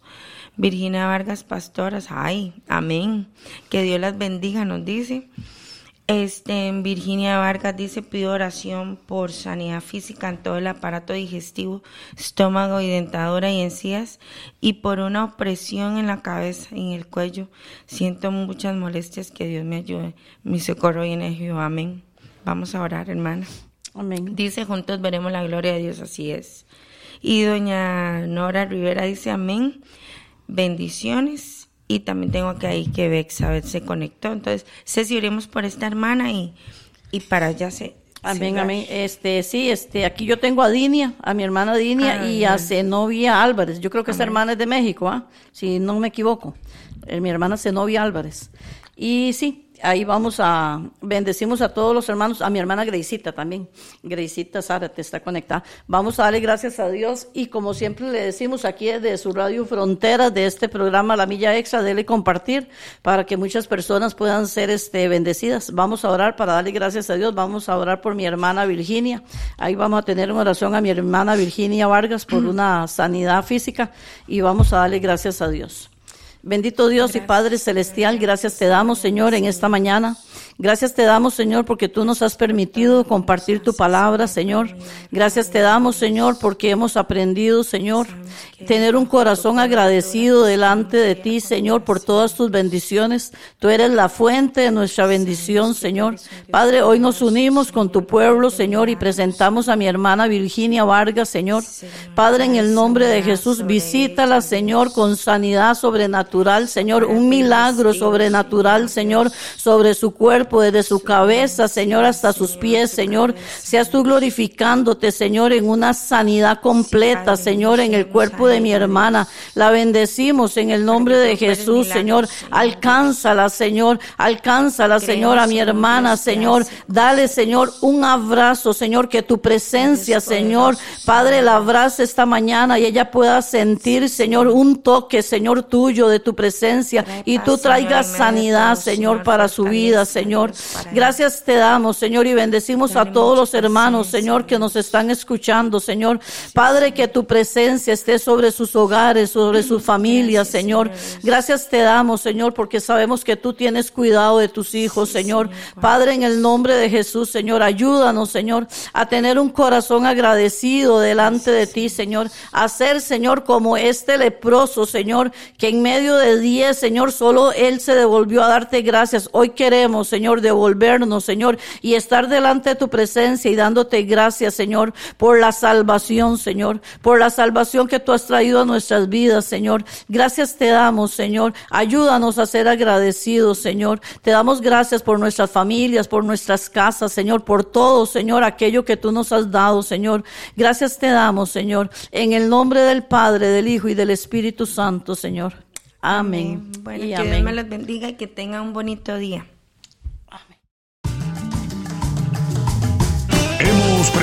[0.56, 3.28] Virginia Vargas Pastoras, ay, amén.
[3.70, 5.28] Que Dios las bendiga, nos dice.
[6.06, 11.82] Este, Virginia Vargas dice, pido oración por sanidad física en todo el aparato digestivo,
[12.14, 14.20] estómago y dentadura y encías,
[14.60, 17.48] y por una opresión en la cabeza y en el cuello.
[17.86, 20.14] Siento muchas molestias, que Dios me ayude.
[20.42, 22.02] Mi socorro viene de Jehová, amén.
[22.44, 23.46] Vamos a orar, hermana.
[23.94, 24.36] Amén.
[24.36, 26.66] Dice, juntos veremos la gloria de Dios, así es.
[27.22, 29.82] Y doña Nora Rivera dice, amén,
[30.48, 31.63] bendiciones.
[31.86, 34.32] Y también tengo que ahí que Bexabeth se conectó.
[34.32, 36.54] Entonces, Ceci, oremos por esta hermana y,
[37.10, 37.94] y para allá se...
[38.22, 38.86] Amén, se- amén.
[38.88, 42.54] Este, sí, este, aquí yo tengo a Dinia, a mi hermana Dinia Ah, y a
[42.54, 42.66] amén.
[42.66, 43.80] Zenobia Álvarez.
[43.80, 45.28] Yo creo que esta hermana es de México, ¿ah?
[45.52, 46.54] Si no me equivoco.
[47.06, 48.50] Eh, mi hermana Zenobia Álvarez.
[48.96, 53.68] Y sí, ahí vamos a, bendecimos a todos los hermanos, a mi hermana Greisita también.
[54.02, 55.62] Greisita Sara te está conectada.
[55.86, 59.66] Vamos a darle gracias a Dios y como siempre le decimos aquí desde su radio
[59.66, 62.68] Fronteras, de este programa La Milla Extra, dele compartir
[63.02, 65.70] para que muchas personas puedan ser este, bendecidas.
[65.72, 67.34] Vamos a orar para darle gracias a Dios.
[67.34, 69.22] Vamos a orar por mi hermana Virginia.
[69.58, 73.92] Ahí vamos a tener una oración a mi hermana Virginia Vargas por una sanidad física
[74.26, 75.93] y vamos a darle gracias a Dios.
[76.46, 80.18] Bendito Dios y Padre Celestial, gracias te damos, Señor, en esta mañana.
[80.56, 84.68] Gracias te damos, Señor, porque tú nos has permitido compartir tu palabra, Señor.
[85.10, 88.06] Gracias te damos, Señor, porque hemos aprendido, Señor,
[88.64, 93.32] tener un corazón agradecido delante de ti, Señor, por todas tus bendiciones.
[93.58, 96.16] Tú eres la fuente de nuestra bendición, Señor.
[96.52, 101.28] Padre, hoy nos unimos con tu pueblo, Señor, y presentamos a mi hermana Virginia Vargas,
[101.28, 101.64] Señor.
[102.14, 108.88] Padre, en el nombre de Jesús, visítala, Señor, con sanidad sobrenatural, Señor, un milagro sobrenatural,
[108.88, 113.34] Señor, sobre su cuerpo, desde su cabeza, Señor, hasta sus pies, Señor.
[113.62, 119.28] Seas tú glorificándote, Señor, en una sanidad completa, Señor, en el cuerpo de mi hermana.
[119.54, 122.28] La bendecimos en el nombre de Jesús, Señor.
[122.50, 123.98] Alcánzala, Señor.
[124.16, 126.66] Alcánzala, Señor, a mi hermana, Señor.
[126.86, 132.84] Dale, Señor, un abrazo, Señor, que tu presencia, Señor, Padre, la abrace esta mañana y
[132.84, 138.76] ella pueda sentir, Señor, un toque, Señor, tuyo de tu presencia y tú traigas sanidad,
[138.76, 140.33] Señor, para su vida, Señor.
[140.92, 145.80] Gracias te damos, Señor, y bendecimos a todos los hermanos, Señor, que nos están escuchando,
[145.80, 146.20] Señor.
[146.52, 150.90] Padre, que tu presencia esté sobre sus hogares, sobre sus familias, Señor.
[151.22, 155.50] Gracias te damos, Señor, porque sabemos que tú tienes cuidado de tus hijos, Señor.
[155.80, 161.50] Padre, en el nombre de Jesús, Señor, ayúdanos, Señor, a tener un corazón agradecido delante
[161.50, 162.30] de ti, Señor.
[162.52, 167.80] A ser, Señor, como este leproso, Señor, que en medio de diez, Señor, solo él
[167.80, 169.28] se devolvió a darte gracias.
[169.32, 174.92] Hoy queremos, Señor, devolvernos, Señor, y estar delante de tu presencia y dándote gracias, Señor,
[175.16, 179.84] por la salvación, Señor, por la salvación que tú has traído a nuestras vidas, Señor.
[180.08, 181.52] Gracias te damos, Señor.
[181.70, 184.00] Ayúdanos a ser agradecidos, Señor.
[184.22, 188.96] Te damos gracias por nuestras familias, por nuestras casas, Señor, por todo, Señor, aquello que
[188.96, 190.24] tú nos has dado, Señor.
[190.56, 195.14] Gracias te damos, Señor, en el nombre del Padre, del Hijo y del Espíritu Santo,
[195.14, 195.54] Señor.
[196.00, 196.70] Amén.
[196.82, 199.46] Bueno, y que Dios me los bendiga y que tengan un bonito día.